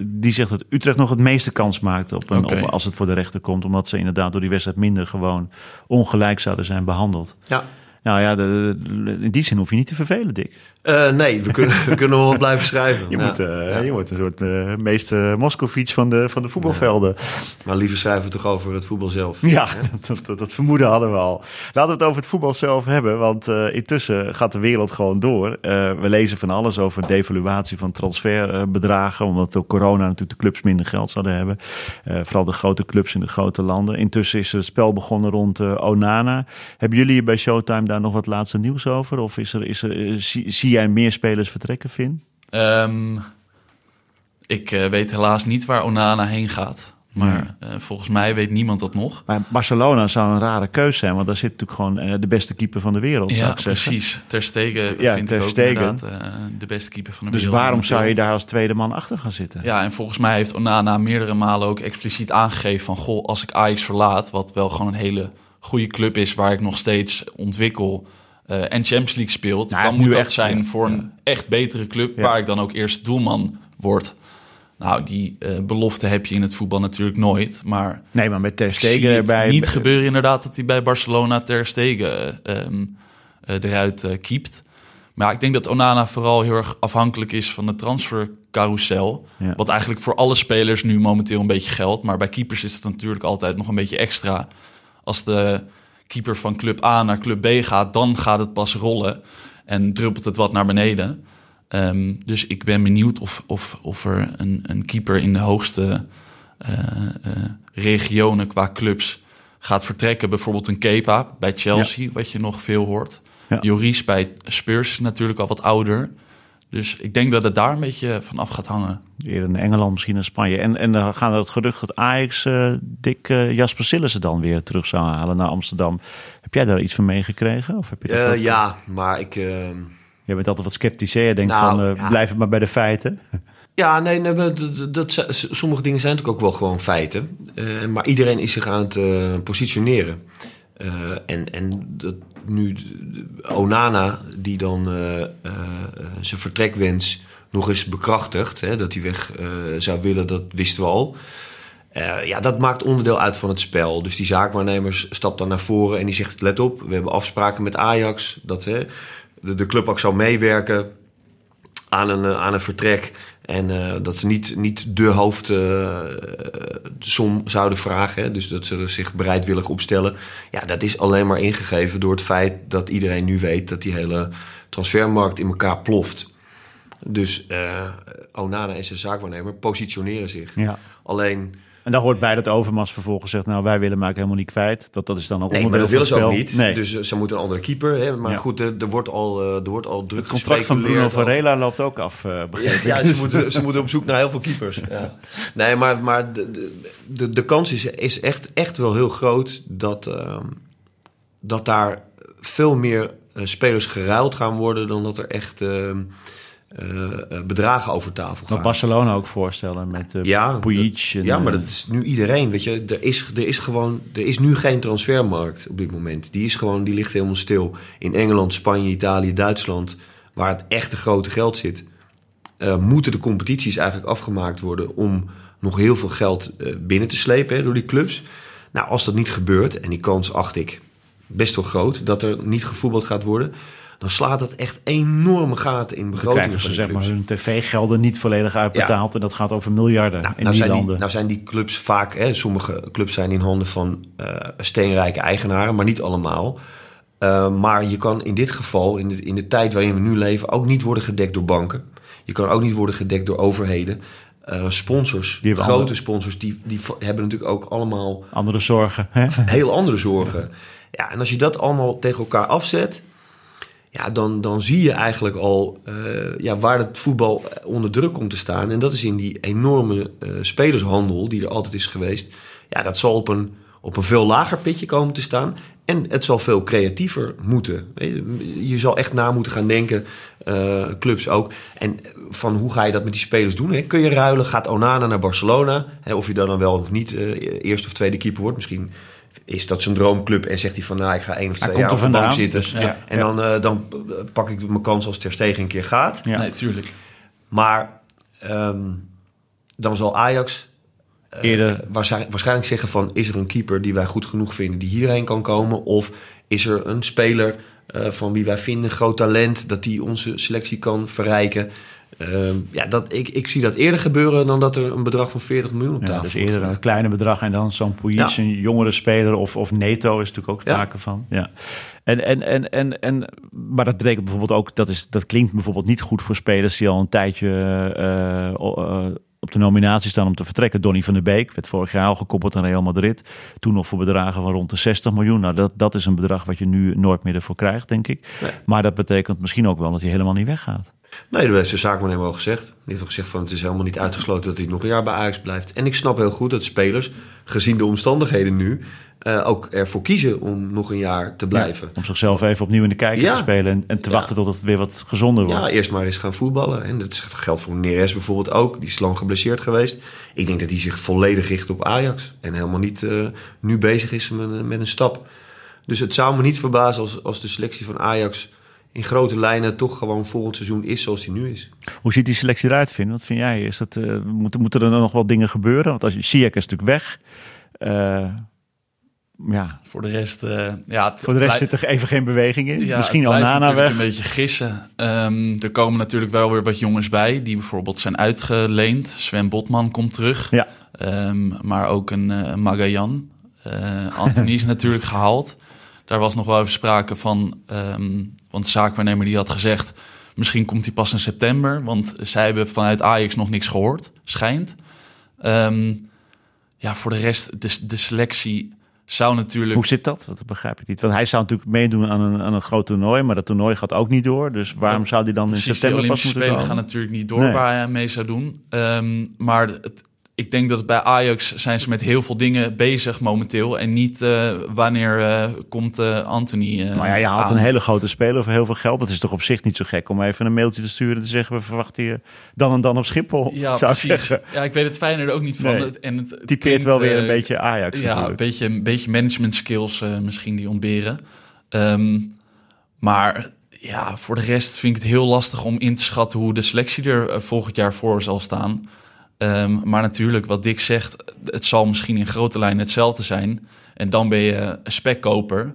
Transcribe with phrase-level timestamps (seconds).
[0.00, 2.60] die zegt dat Utrecht nog het meeste kans maakt op, een, okay.
[2.62, 5.50] op, als het voor de rechter komt, omdat ze inderdaad door die wedstrijd minder gewoon
[5.86, 7.36] ongelijk zouden zijn behandeld.
[7.44, 7.64] Ja.
[8.02, 8.76] Nou ja, de,
[9.20, 10.52] in die zin hoef je niet te vervelen, Dick.
[10.82, 13.06] Uh, nee, we kunnen, we kunnen wel blijven schrijven.
[13.08, 13.78] Je, moet, uh, ja.
[13.78, 17.14] je wordt een soort uh, meester Moscovic van de, van de voetbalvelden.
[17.16, 17.24] Ja.
[17.64, 19.40] Maar liever schrijven we toch over het voetbal zelf.
[19.58, 19.68] Ja,
[20.06, 21.42] dat, dat, dat, vermoeden hadden we al.
[21.72, 25.58] Laten we het over het voetbal zelf hebben, want intussen gaat de wereld gewoon door.
[25.60, 30.86] we lezen van alles over devaluatie van transferbedragen, omdat door corona natuurlijk de clubs minder
[30.86, 31.56] geld zouden hebben.
[32.04, 33.96] vooral de grote clubs in de grote landen.
[33.96, 36.46] Intussen is het spel begonnen rond Onana.
[36.76, 39.18] Hebben jullie bij Showtime daar nog wat laatste nieuws over?
[39.18, 42.20] Of is er, is er, zie, zie jij meer spelers vertrekken, Vin?
[42.50, 43.20] Um,
[44.46, 46.96] ik uh, weet helaas niet waar Onana heen gaat.
[47.12, 49.22] Maar uh, volgens mij weet niemand dat nog.
[49.26, 52.54] Maar Barcelona zou een rare keuze zijn, want daar zit natuurlijk gewoon uh, de beste
[52.54, 53.34] keeper van de wereld.
[53.34, 54.22] Ja, precies.
[54.26, 57.40] Ter Stegen ja, vind ter ik ook inderdaad uh, de beste keeper van de dus
[57.40, 57.58] wereld.
[57.58, 59.60] Dus waarom zou je daar als tweede man achter gaan zitten?
[59.62, 62.96] Ja, en volgens mij heeft Onana meerdere malen ook expliciet aangegeven van...
[62.96, 66.34] goh, als ik Ajax verlaat, wat wel gewoon een hele goede club is...
[66.34, 68.06] waar ik nog steeds ontwikkel
[68.46, 69.70] en Champions League speelt...
[69.70, 72.20] Nou, dan moet dat echt, zijn voor een echt betere club...
[72.20, 74.14] waar ik dan ook eerst doelman word.
[74.78, 77.62] Nou, die uh, belofte heb je in het voetbal natuurlijk nooit.
[77.64, 79.48] Maar nee, maar met Ter Stegen erbij.
[79.48, 82.96] Niet gebeuren inderdaad dat hij bij Barcelona Ter Stegen um,
[83.46, 84.62] uh, eruit kiept.
[85.14, 89.26] Maar ik denk dat Onana vooral heel erg afhankelijk is van de transfercarousel.
[89.36, 89.54] Ja.
[89.56, 92.04] Wat eigenlijk voor alle spelers nu momenteel een beetje geldt.
[92.04, 94.48] Maar bij keepers is het natuurlijk altijd nog een beetje extra.
[95.08, 95.62] Als de
[96.06, 99.22] keeper van club A naar club B gaat, dan gaat het pas rollen.
[99.64, 101.24] En druppelt het wat naar beneden.
[101.68, 106.04] Um, dus ik ben benieuwd of, of, of er een, een keeper in de hoogste
[106.68, 106.78] uh,
[107.26, 109.22] uh, regionen qua clubs
[109.58, 110.30] gaat vertrekken.
[110.30, 112.12] Bijvoorbeeld een Kepa bij Chelsea, ja.
[112.12, 113.20] wat je nog veel hoort.
[113.48, 113.58] Ja.
[113.60, 116.10] Joris bij Spurs is natuurlijk al wat ouder.
[116.70, 119.00] Dus ik denk dat het daar een beetje van af gaat hangen.
[119.18, 120.58] Eerder in Engeland, misschien in Spanje.
[120.58, 124.62] En, en dan gaan het gerucht dat Ajax uh, dik uh, Jasper Sillissen dan weer
[124.62, 126.00] terug zou halen naar Amsterdam.
[126.40, 127.76] Heb jij daar iets van meegekregen?
[127.76, 129.76] Of heb je dat uh, ja, maar ik ehm,
[130.28, 131.14] je bent altijd wat sceptisch.
[131.14, 131.20] Hè?
[131.20, 132.08] Je denkt nou, van, uh, ja.
[132.08, 133.20] blijf het maar bij de feiten.
[133.74, 137.38] Ja, nee, nee dat, dat, sommige dingen zijn natuurlijk ook wel gewoon feiten.
[137.54, 140.22] Uh, maar iedereen is zich aan het uh, positioneren.
[141.26, 142.14] En en dat,
[142.46, 142.76] nu
[143.52, 144.84] Onana, die dan
[146.20, 148.60] zijn vertrekwens nog eens bekrachtigt...
[148.60, 149.32] Hè, dat hij weg
[149.78, 151.16] zou willen, dat wisten we al...
[152.24, 154.02] ja, dat maakt onderdeel uit van het spel.
[154.02, 157.62] Dus die zaakwaarnemer stapt dan naar voren en die zegt: Let op, we hebben afspraken
[157.62, 158.40] met Ajax.
[158.42, 158.86] Dat, de,
[159.54, 160.90] de club ook zou meewerken
[161.88, 163.12] aan een, aan een vertrek.
[163.48, 165.56] En uh, dat ze niet, niet de hoofdsom
[167.36, 168.22] uh, zouden vragen.
[168.22, 168.30] Hè?
[168.30, 170.16] Dus dat ze zich bereidwillig opstellen.
[170.50, 173.92] Ja, dat is alleen maar ingegeven door het feit dat iedereen nu weet dat die
[173.92, 174.28] hele
[174.68, 176.32] transfermarkt in elkaar ploft.
[177.06, 177.90] Dus uh,
[178.32, 180.54] Onana en zijn zaakwaarnemer positioneren zich.
[180.54, 180.78] Ja.
[181.02, 181.54] Alleen
[181.88, 183.46] en daar hoort bij dat Overmars vervolgens zegt...
[183.46, 184.88] nou, wij willen maken helemaal niet kwijt.
[184.90, 186.56] Dat, dat is dan ook nee, maar dat willen ze ook niet.
[186.56, 186.74] Nee.
[186.74, 187.94] Dus uh, ze moeten een andere keeper.
[187.94, 188.16] Hè?
[188.16, 188.36] Maar ja.
[188.36, 191.56] goed, er, er, wordt al, uh, er wordt al druk Het contract van Bruno Varela
[191.56, 194.40] loopt ook af, uh, ja, ja, ze, moeten, ze moeten op zoek naar heel veel
[194.40, 194.80] keepers.
[194.88, 195.14] Ja.
[195.54, 196.72] Nee, maar, maar de,
[197.06, 199.62] de, de kans is, is echt, echt wel heel groot...
[199.66, 200.36] dat, uh,
[201.40, 202.02] dat daar
[202.40, 204.88] veel meer spelers geruild gaan worden...
[204.88, 205.64] dan dat er echt...
[206.76, 208.54] Ehm, uh, bedragen over tafel gaan.
[208.56, 211.14] Wat Barcelona ook voorstellen met uh, ja, Puig.
[211.14, 212.50] En, ja, maar dat is nu iedereen.
[212.50, 216.32] Weet je, er is, er is gewoon, er is nu geen transfermarkt op dit moment.
[216.32, 217.76] Die is gewoon, die ligt helemaal stil.
[217.98, 219.96] In Engeland, Spanje, Italië, Duitsland,
[220.32, 221.84] waar het echte grote geld zit,
[222.58, 225.24] uh, moeten de competities eigenlijk afgemaakt worden om
[225.58, 228.22] nog heel veel geld binnen te slepen hè, door die clubs.
[228.70, 230.80] Nou, als dat niet gebeurt, en die kans acht ik
[231.26, 233.52] best wel groot dat er niet gevoetbald gaat worden
[233.98, 236.48] dan slaat dat echt enorme gaten in begrotingen.
[236.48, 239.14] Dan krijgen ze zeg maar hun tv-gelden niet volledig uitbetaald.
[239.14, 240.86] En dat gaat over miljarden nou, in nou die landen.
[240.86, 245.20] Die, nou zijn die clubs vaak, hè, sommige clubs zijn in handen van uh, steenrijke
[245.20, 246.58] eigenaren, maar niet allemaal.
[247.18, 250.16] Uh, maar je kan in dit geval, in de, in de tijd waarin we nu
[250.16, 251.84] leven, ook niet worden gedekt door banken.
[252.24, 254.00] Je kan ook niet worden gedekt door overheden.
[254.48, 255.94] Uh, sponsors, die grote andere...
[255.94, 258.24] sponsors, die, die hebben natuurlijk ook allemaal...
[258.30, 259.08] Andere zorgen.
[259.10, 259.26] Hè?
[259.30, 260.40] Heel andere zorgen.
[260.40, 260.48] Ja.
[260.90, 263.02] ja, en als je dat allemaal tegen elkaar afzet
[263.90, 265.94] ja, dan, dan zie je eigenlijk al uh,
[266.38, 268.70] ja, waar het voetbal onder druk komt te staan.
[268.70, 272.32] En dat is in die enorme uh, spelershandel die er altijd is geweest.
[272.68, 275.56] Ja, dat zal op een, op een veel lager pitje komen te staan.
[275.84, 277.92] En het zal veel creatiever moeten.
[278.58, 280.04] Je zal echt na moeten gaan denken,
[280.44, 281.52] uh, clubs ook.
[281.78, 281.98] En
[282.30, 283.72] van hoe ga je dat met die spelers doen?
[283.72, 283.82] Hè?
[283.82, 284.46] Kun je ruilen?
[284.46, 285.86] Gaat Onana naar Barcelona?
[286.00, 287.12] Hè, of je dan, dan wel of niet
[287.60, 288.56] eerste of tweede keeper wordt.
[288.56, 288.90] Misschien
[289.44, 291.92] is dat zijn droomclub en zegt hij van nou ik ga één of twee jaar
[291.92, 293.88] op de bank zitten dus, ja, en dan, uh, dan
[294.32, 296.20] pak ik mijn kans als Ter Stegen een keer gaat.
[296.24, 296.86] Ja, natuurlijk.
[296.86, 296.94] Nee,
[297.48, 298.00] maar
[298.44, 299.08] um,
[299.76, 300.68] dan zal Ajax
[301.34, 301.84] uh, Eerder.
[301.88, 305.24] Waarschijnlijk, waarschijnlijk zeggen van is er een keeper die wij goed genoeg vinden die hierheen
[305.24, 306.10] kan komen of
[306.48, 307.54] is er een speler
[307.96, 311.70] uh, van wie wij vinden groot talent dat die onze selectie kan verrijken.
[312.18, 315.40] Uh, ja, dat, ik, ik zie dat eerder gebeuren dan dat er een bedrag van
[315.40, 318.42] 40 miljoen op tafel ja, dus eerder een kleine bedrag en dan zo'n Puig, ja.
[318.42, 321.02] een jongere speler of, of Neto is natuurlijk ook sprake ja.
[321.02, 321.26] van.
[321.30, 321.50] Ja.
[322.04, 325.86] En, en, en, en, en, maar dat betekent bijvoorbeeld ook, dat, is, dat klinkt bijvoorbeeld
[325.86, 327.46] niet goed voor spelers die al een tijdje
[327.98, 330.80] uh, uh, op de nominatie staan om te vertrekken.
[330.80, 333.22] Donny van der Beek werd vorig jaar al gekoppeld aan Real Madrid.
[333.58, 335.40] Toen nog voor bedragen van rond de 60 miljoen.
[335.40, 338.36] Nou, dat, dat is een bedrag wat je nu nooit meer ervoor krijgt, denk ik.
[338.42, 338.50] Nee.
[338.66, 340.92] Maar dat betekent misschien ook wel dat hij helemaal niet weggaat.
[341.30, 342.64] Nee, dat heeft de zaakwaarnemer al gezegd.
[342.64, 345.02] Die heeft al gezegd van het is helemaal niet uitgesloten dat hij nog een jaar
[345.02, 345.72] bij Ajax blijft.
[345.72, 347.10] En ik snap heel goed dat spelers,
[347.44, 348.80] gezien de omstandigheden nu,
[349.18, 351.90] eh, ook ervoor kiezen om nog een jaar te blijven.
[351.94, 353.32] Om zichzelf even opnieuw in de kijker Ja.
[353.32, 354.14] te spelen en, en te Ja.
[354.16, 355.60] wachten tot het weer wat gezonder wordt.
[355.60, 356.82] Ja, eerst maar eens gaan voetballen.
[356.84, 358.80] En dat geldt voor Neres bijvoorbeeld ook.
[358.80, 359.98] Die is lang geblesseerd geweest.
[360.34, 362.34] Ik denk dat hij zich volledig richt op Ajax.
[362.40, 363.26] En helemaal niet eh,
[363.60, 365.26] nu bezig is met, met een stap.
[365.86, 368.48] Dus het zou me niet verbazen als, als de selectie van Ajax
[368.92, 371.70] in grote lijnen toch gewoon volgend seizoen is zoals die nu is.
[372.02, 373.10] Hoe ziet die selectie eruit, Vin?
[373.10, 373.62] Wat vind jij?
[373.62, 375.90] Is dat, eh, moeten, moeten er nog wel dingen gebeuren?
[375.90, 377.20] Want als je Ziyech is natuurlijk weg.
[377.72, 378.28] Eh,
[379.48, 382.86] ja, Voor de rest, eh, ja, voor de rest zit er even geen beweging in.
[382.86, 383.90] Ja, Misschien al Nana natuurlijk weg.
[383.90, 384.90] een beetje gissen.
[384.96, 389.14] Ehm, er komen natuurlijk wel weer wat jongens bij die bijvoorbeeld zijn uitgeleend.
[389.16, 390.50] Sven Botman komt terug.
[390.50, 390.66] Ja.
[390.92, 393.30] Ehm, maar ook een eh Magajan.
[393.62, 395.56] Eh Anthony is natuurlijk gehaald.
[396.04, 397.60] Daar was nog wel even sprake van.
[397.66, 399.92] ehm, want de zaakwaarnemer die had gezegd...
[400.34, 401.84] misschien komt hij pas in september.
[401.84, 404.12] Want zij hebben vanuit Ajax nog niks gehoord.
[404.24, 404.74] Schijnt.
[405.40, 405.94] Ehm,
[406.76, 409.74] ja, voor de rest, de, de selectie zou natuurlijk...
[409.74, 410.24] Hoe zit dat?
[410.26, 411.00] Dat begrijp ik niet.
[411.00, 413.92] Want hij zou natuurlijk meedoen aan een, aan een groot toernooi, maar dat toernooi gaat
[413.92, 414.52] ook niet door.
[414.52, 417.52] Dus waarom zou hij dan in september pas moeten Spelen gaan natuurlijk niet door Nee.
[417.52, 418.62] waar hij mee zou doen.
[418.68, 420.02] Ehm, maar het,
[420.38, 423.78] ik denk dat bij Ajax zijn ze met heel veel dingen bezig momenteel.
[423.78, 427.56] En niet eh, wanneer eh, komt eh, Anthony eh Nou ja, je haalt aan.
[427.56, 429.00] een hele grote speler voor heel veel geld.
[429.00, 431.22] Dat is toch op zich niet zo gek om even een mailtje te sturen en
[431.22, 432.20] te zeggen: we verwachten je
[432.54, 433.50] dan en dan op Schiphol.
[433.54, 434.08] Ja, zou precies.
[434.08, 434.40] zeggen.
[434.52, 435.72] Ja, ik weet het fijner er ook niet van.
[435.72, 435.82] Nee.
[435.82, 438.00] Het, en het, het Typeert klinkt, wel weer een beetje Ajax.
[438.00, 441.18] Ja, een beetje, een beetje management skills misschien die ontberen.
[441.68, 442.18] Ehm,
[442.98, 446.54] maar ja, voor de rest vind ik het heel lastig om in te schatten hoe
[446.54, 448.88] de selectie er volgend jaar voor zal staan.
[449.38, 453.68] Ehm, maar natuurlijk, wat Dick zegt, het zal misschien in grote lijnen hetzelfde zijn.
[453.94, 455.74] En dan ben je een spekkoper.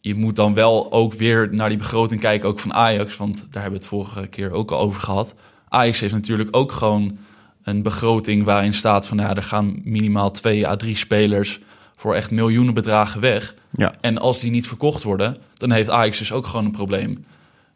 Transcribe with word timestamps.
Je 0.00 0.14
moet 0.14 0.36
dan 0.36 0.54
wel 0.54 0.92
ook 0.92 1.14
weer 1.14 1.48
naar 1.52 1.68
die 1.68 1.78
begroting 1.78 2.20
kijken, 2.20 2.48
ook 2.48 2.58
van 2.58 2.72
Ajax. 2.72 3.16
Want 3.16 3.36
daar 3.36 3.62
hebben 3.62 3.80
we 3.80 3.86
het 3.86 3.86
vorige 3.86 4.26
keer 4.26 4.50
ook 4.50 4.70
al 4.70 4.78
over 4.78 5.00
gehad. 5.02 5.34
Ajax 5.68 6.00
heeft 6.00 6.14
natuurlijk 6.14 6.56
ook 6.56 6.72
gewoon 6.72 7.18
een 7.62 7.82
begroting 7.82 8.44
waarin 8.44 8.74
staat 8.74 9.06
van... 9.06 9.18
ja, 9.18 9.34
er 9.36 9.42
gaan 9.42 9.80
minimaal 9.84 10.30
twee 10.30 10.68
à 10.68 10.76
drie 10.76 10.96
spelers 10.96 11.60
voor 11.96 12.14
echt 12.14 12.30
miljoenen 12.30 12.74
bedragen 12.74 13.20
weg. 13.20 13.54
Ja. 13.70 13.92
En 14.00 14.18
als 14.18 14.40
die 14.40 14.50
niet 14.50 14.66
verkocht 14.66 15.02
worden, 15.02 15.36
dan 15.54 15.70
heeft 15.70 15.90
Ajax 15.90 16.18
dus 16.18 16.32
ook 16.32 16.46
gewoon 16.46 16.64
een 16.64 16.70
probleem. 16.70 17.24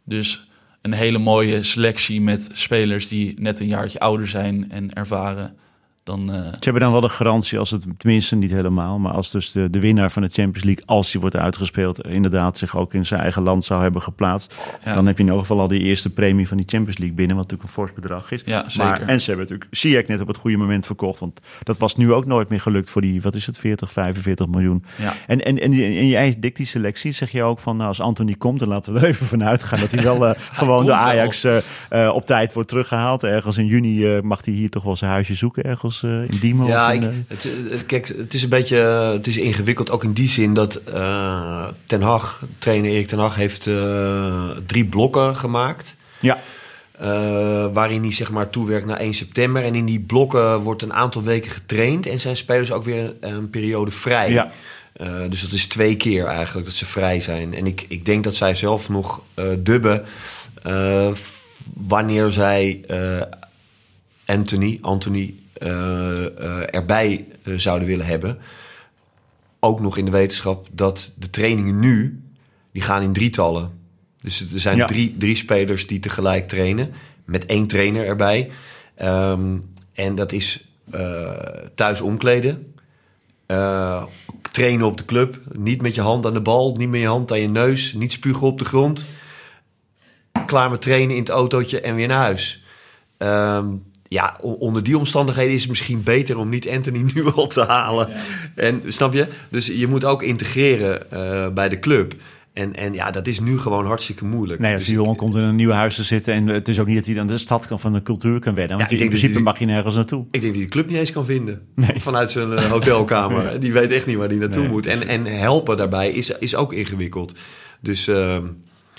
Dus 0.04 0.48
een 0.84 0.92
hele 0.92 1.18
mooie 1.18 1.62
selectie 1.62 2.20
met 2.20 2.48
spelers 2.52 3.08
die 3.08 3.34
net 3.40 3.60
een 3.60 3.68
jaartje 3.68 3.98
ouder 3.98 4.28
zijn 4.28 4.70
en 4.70 4.92
ervaren. 4.92 5.56
Dan, 6.04 6.32
eh, 6.32 6.42
Ze 6.42 6.58
hebben 6.60 6.82
dan 6.82 6.92
wel 6.92 7.00
de 7.00 7.08
garantie, 7.08 7.58
als 7.58 7.70
het 7.70 7.86
tenminste 7.98 8.36
niet 8.36 8.50
helemaal, 8.50 8.98
maar 8.98 9.12
als 9.12 9.30
dus 9.30 9.52
de, 9.52 9.70
de 9.70 9.80
winnaar 9.80 10.10
van 10.10 10.22
de 10.22 10.28
Champions 10.28 10.64
League, 10.64 10.82
als 10.86 11.10
die 11.12 11.20
wordt 11.20 11.36
uitgespeeld, 11.36 12.06
inderdaad 12.06 12.58
zich 12.58 12.76
ook 12.76 12.94
in 12.94 13.06
zijn 13.06 13.20
eigen 13.20 13.42
land 13.42 13.64
zou 13.64 13.82
hebben 13.82 14.02
geplaatst, 14.02 14.54
Ja. 14.84 14.94
dan 14.94 15.06
heb 15.06 15.16
je 15.16 15.22
in 15.22 15.28
ieder 15.28 15.40
geval 15.40 15.60
al 15.60 15.68
die 15.68 15.80
eerste 15.80 16.10
premie 16.10 16.48
van 16.48 16.56
die 16.56 16.66
Champions 16.68 16.98
League 16.98 17.16
binnen, 17.16 17.36
wat 17.36 17.44
natuurlijk 17.50 17.76
een 17.76 17.82
fors 17.82 17.92
bedrag 17.92 18.30
is. 18.30 18.42
Ja, 18.44 18.68
zeker. 18.68 18.84
Maar, 18.90 19.00
en 19.00 19.20
ze 19.20 19.26
hebben 19.30 19.46
natuurlijk 19.48 19.76
Ziyech 19.76 20.06
net 20.06 20.20
op 20.20 20.26
het 20.26 20.36
goede 20.36 20.56
moment 20.56 20.86
verkocht, 20.86 21.18
want 21.18 21.40
dat 21.62 21.78
was 21.78 21.96
nu 21.96 22.12
ook 22.12 22.26
nooit 22.26 22.48
meer 22.48 22.60
gelukt 22.60 22.90
voor 22.90 23.02
die, 23.02 23.22
wat 23.22 23.34
is 23.34 23.46
het, 23.46 23.58
40, 23.58 23.92
45 23.92 24.46
miljoen. 24.46 24.84
ja. 24.98 25.14
En, 25.26 25.44
en, 25.44 25.60
en, 25.60 25.72
en 25.72 26.06
jij, 26.06 26.36
Dick, 26.38 26.56
die 26.56 26.66
selectie, 26.66 27.12
zeg 27.12 27.30
je 27.30 27.42
ook 27.42 27.58
van, 27.58 27.76
nou, 27.76 27.88
als 27.88 28.00
Anthony 28.00 28.34
komt, 28.34 28.58
dan 28.58 28.68
laten 28.68 28.92
we 28.92 28.98
er 28.98 29.04
even 29.06 29.26
vanuit 29.26 29.62
gaan 29.62 29.80
dat 29.80 29.90
hij 29.90 30.02
wel 30.02 30.26
eh, 30.26 30.40
gewoon 30.60 30.86
de. 30.86 30.92
Ajax 30.92 31.44
eh, 31.44 32.10
op 32.14 32.26
tijd 32.26 32.52
wordt 32.52 32.68
teruggehaald. 32.68 33.22
Ergens 33.22 33.56
in 33.58 33.66
juni 33.66 34.20
mag 34.22 34.44
hij 34.44 34.54
hier 34.54 34.70
toch 34.70 34.82
wel 34.82 34.96
zijn 34.96 35.10
huisje 35.10 35.34
zoeken, 35.34 35.64
ergens 35.64 35.93
eh, 36.02 36.40
in. 36.40 36.64
Ja, 36.66 36.92
ik, 36.92 37.02
het, 37.28 37.46
het- 37.70 37.86
kijk, 37.86 38.08
het 38.08 38.34
is 38.34 38.42
een 38.42 38.48
beetje 38.48 38.76
het 39.12 39.26
is 39.26 39.36
ingewikkeld, 39.36 39.90
ook 39.90 40.04
in 40.04 40.12
die 40.12 40.28
zin 40.28 40.54
dat 40.54 40.76
eh, 40.76 41.66
Ten 41.86 42.02
Hag, 42.02 42.42
trainer 42.58 42.90
Erik 42.90 43.06
Ten 43.06 43.18
Hag, 43.18 43.34
heeft 43.34 43.66
eh, 43.66 44.50
drie 44.66 44.84
blokken 44.84 45.36
gemaakt. 45.36 45.96
ja. 46.20 46.38
waarin 47.72 48.02
hij 48.02 48.12
zeg 48.12 48.30
maar 48.30 48.50
toewerkt 48.50 48.86
naar 48.86 48.96
1 48.96 49.14
september. 49.14 49.62
En 49.64 49.74
in 49.74 49.84
die 49.86 50.00
blokken 50.00 50.58
wordt 50.60 50.82
een 50.82 50.92
aantal 50.92 51.22
weken 51.22 51.50
getraind 51.50 52.06
en 52.06 52.20
zijn 52.20 52.36
spelers 52.36 52.72
ook 52.72 52.84
weer 52.84 53.14
een 53.20 53.50
periode 53.50 53.90
vrij. 53.90 54.30
Ja. 54.30 54.50
Dus 55.28 55.40
dat 55.42 55.52
is 55.52 55.66
twee 55.66 55.96
keer 55.96 56.26
eigenlijk 56.26 56.66
dat 56.66 56.76
ze 56.76 56.86
vrij 56.86 57.20
zijn. 57.20 57.54
En 57.54 57.66
ik, 57.66 57.84
ik 57.88 58.04
denk 58.04 58.24
dat 58.24 58.34
zij 58.34 58.54
zelf 58.54 58.88
nog 58.88 59.22
eh, 59.34 59.44
dubben 59.58 60.04
wanneer 61.74 62.30
zij 62.30 62.80
Anthony, 64.26 64.78
Anthony 64.80 65.34
erbij 66.70 67.26
eh, 67.42 67.54
zouden 67.54 67.88
willen 67.88 68.06
hebben. 68.06 68.38
Ook 69.60 69.80
nog 69.80 69.96
in 69.96 70.04
de 70.04 70.10
wetenschap 70.10 70.68
dat 70.72 71.14
de 71.18 71.30
trainingen 71.30 71.78
nu, 71.78 72.22
die 72.72 72.82
gaan 72.82 73.02
in 73.02 73.12
drietallen. 73.12 73.70
Dus 74.22 74.52
er 74.52 74.60
zijn 74.60 74.76
Ja. 74.76 74.84
drie, 74.84 75.16
drie 75.18 75.36
spelers 75.36 75.86
die 75.86 75.98
tegelijk 75.98 76.48
trainen, 76.48 76.92
met 77.24 77.46
één 77.46 77.66
trainer 77.66 78.06
erbij. 78.06 78.50
Ehm, 78.94 79.56
en 79.92 80.14
dat 80.14 80.32
is 80.32 80.68
eh, 80.90 81.30
thuis 81.74 82.00
omkleden, 82.00 82.74
eh, 83.46 84.04
trainen 84.52 84.86
op 84.86 84.96
de 84.96 85.04
club, 85.04 85.38
niet 85.52 85.82
met 85.82 85.94
je 85.94 86.00
hand 86.00 86.26
aan 86.26 86.32
de 86.34 86.40
bal, 86.40 86.74
niet 86.78 86.88
met 86.88 87.00
je 87.00 87.06
hand 87.06 87.32
aan 87.32 87.40
je 87.40 87.48
neus, 87.48 87.92
niet 87.92 88.12
spugen 88.12 88.46
op 88.46 88.58
de 88.58 88.64
grond. 88.64 89.06
Klaar 90.46 90.70
met 90.70 90.82
trainen 90.82 91.14
in 91.16 91.20
het 91.22 91.28
autootje 91.30 91.80
en 91.80 91.94
weer 91.94 92.06
naar 92.08 92.18
huis. 92.22 92.64
Ehm, 93.18 93.66
ja, 94.14 94.36
onder 94.40 94.82
die 94.82 94.98
omstandigheden 94.98 95.52
is 95.54 95.60
het 95.60 95.70
misschien 95.70 96.02
beter 96.02 96.38
om 96.38 96.48
niet 96.48 96.68
Anthony 96.68 97.04
nu 97.14 97.24
al 97.32 97.46
te 97.46 97.62
halen. 97.64 98.08
En 98.54 98.82
snap 98.86 99.12
je? 99.14 99.26
Dus 99.48 99.66
je 99.66 99.86
moet 99.86 100.04
ook 100.04 100.22
integreren 100.22 101.10
eh, 101.10 101.48
bij 101.52 101.68
de 101.68 101.78
club. 101.78 102.14
En, 102.52 102.74
en 102.74 102.92
ja, 102.94 103.10
dat 103.10 103.26
is 103.26 103.40
nu 103.40 103.58
gewoon 103.58 103.86
hartstikke 103.86 104.24
moeilijk. 104.24 104.60
Nee, 104.60 104.70
als 104.72 104.80
Dus 104.80 104.88
die 104.88 104.96
jongen 104.98 105.16
komt 105.16 105.34
in 105.34 105.40
een 105.42 105.56
nieuw 105.56 105.70
huis 105.70 105.94
te 105.94 106.02
zitten 106.02 106.34
en 106.34 106.46
het 106.46 106.68
is 106.68 106.78
ook 106.80 106.86
niet 106.86 106.96
dat 106.96 107.04
hij 107.06 107.14
dan 107.14 107.26
de 107.26 107.38
stad 107.38 107.66
kan 107.66 107.80
van 107.80 107.92
de 107.92 108.02
cultuur 108.02 108.38
kan 108.38 108.54
wennen. 108.54 108.76
Want 108.76 108.90
Ja, 108.90 108.96
ik 108.96 109.02
in 109.02 109.08
principe 109.08 109.32
die- 109.32 109.42
mag 109.42 109.58
je 109.58 109.64
nergens 109.64 109.94
naartoe. 109.94 110.24
Ik 110.30 110.40
denk 110.40 110.44
dat 110.44 110.54
hij 110.54 110.62
de 110.64 110.68
club 110.70 110.86
niet 110.88 110.96
eens 110.98 111.12
kan 111.12 111.24
vinden. 111.24 111.62
Vanuit 111.96 112.30
zijn 112.30 112.52
eh, 112.52 112.64
hotelkamer. 112.64 113.60
Die 113.60 113.72
weet 113.72 113.90
echt 113.90 114.06
niet 114.06 114.16
waar 114.16 114.28
hij 114.28 114.36
naartoe 114.36 114.62
Nee, 114.62 114.70
moet. 114.70 114.86
En, 114.86 115.08
en 115.08 115.24
helpen 115.26 115.76
daarbij 115.76 116.10
is, 116.10 116.30
is 116.30 116.54
ook 116.56 116.72
ingewikkeld. 116.72 117.34
Dus 117.80 118.08
ehm, 118.08 118.46